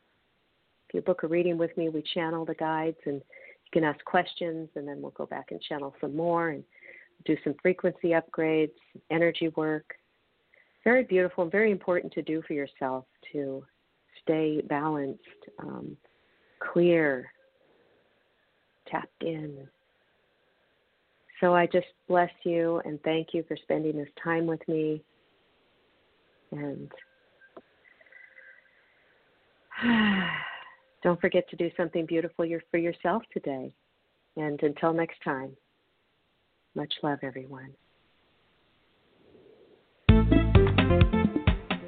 if 0.88 0.94
you 0.94 1.00
book 1.02 1.22
a 1.22 1.28
reading 1.28 1.56
with 1.56 1.76
me, 1.76 1.88
we 1.88 2.02
channel 2.14 2.44
the 2.44 2.54
guides 2.54 2.98
and 3.06 3.16
you 3.16 3.70
can 3.72 3.84
ask 3.84 4.04
questions, 4.04 4.68
and 4.74 4.86
then 4.86 5.00
we'll 5.00 5.12
go 5.12 5.26
back 5.26 5.52
and 5.52 5.60
channel 5.62 5.94
some 6.00 6.16
more 6.16 6.48
and 6.48 6.64
do 7.24 7.36
some 7.44 7.54
frequency 7.62 8.08
upgrades, 8.08 8.72
energy 9.10 9.48
work. 9.54 9.94
Very 10.84 11.04
beautiful 11.04 11.42
and 11.44 11.52
very 11.52 11.70
important 11.70 12.12
to 12.14 12.22
do 12.22 12.42
for 12.46 12.54
yourself 12.54 13.04
to 13.32 13.64
stay 14.22 14.60
balanced, 14.62 15.20
um, 15.60 15.96
clear, 16.60 17.30
tapped 18.90 19.22
in. 19.22 19.68
So 21.40 21.54
I 21.54 21.66
just 21.66 21.86
bless 22.08 22.30
you 22.44 22.80
and 22.84 23.02
thank 23.02 23.28
you 23.32 23.44
for 23.48 23.56
spending 23.62 23.96
this 23.96 24.08
time 24.22 24.46
with 24.46 24.60
me. 24.68 25.02
And 26.52 26.90
don't 31.02 31.20
forget 31.20 31.48
to 31.50 31.56
do 31.56 31.70
something 31.76 32.06
beautiful 32.06 32.46
for 32.70 32.78
yourself 32.78 33.22
today. 33.32 33.72
And 34.36 34.62
until 34.62 34.92
next 34.92 35.18
time, 35.24 35.56
much 36.74 36.92
love, 37.02 37.18
everyone. 37.22 37.72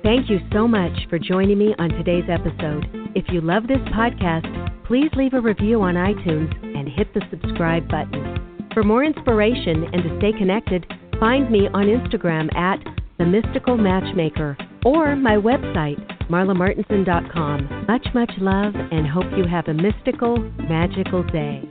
Thank 0.04 0.28
you 0.28 0.38
so 0.52 0.68
much 0.68 0.92
for 1.08 1.18
joining 1.18 1.56
me 1.56 1.74
on 1.78 1.88
today's 1.88 2.28
episode. 2.28 2.84
If 3.14 3.24
you 3.32 3.40
love 3.40 3.66
this 3.66 3.78
podcast, 3.88 4.44
please 4.86 5.08
leave 5.16 5.32
a 5.32 5.40
review 5.40 5.80
on 5.80 5.94
iTunes 5.94 6.54
and 6.76 6.86
hit 6.86 7.14
the 7.14 7.22
subscribe 7.30 7.88
button. 7.88 8.68
For 8.74 8.82
more 8.82 9.02
inspiration 9.02 9.84
and 9.94 10.02
to 10.02 10.18
stay 10.18 10.32
connected, 10.36 10.84
find 11.18 11.50
me 11.50 11.68
on 11.72 11.86
Instagram 11.86 12.54
at 12.54 12.84
The 13.16 13.24
Mystical 13.24 13.78
Matchmaker 13.78 14.58
or 14.84 15.16
my 15.16 15.36
website, 15.36 15.98
marlamartenson.com. 16.28 17.86
Much, 17.88 18.06
much 18.12 18.32
love 18.40 18.74
and 18.74 19.06
hope 19.06 19.32
you 19.38 19.46
have 19.46 19.68
a 19.68 19.74
mystical, 19.74 20.36
magical 20.68 21.22
day. 21.22 21.62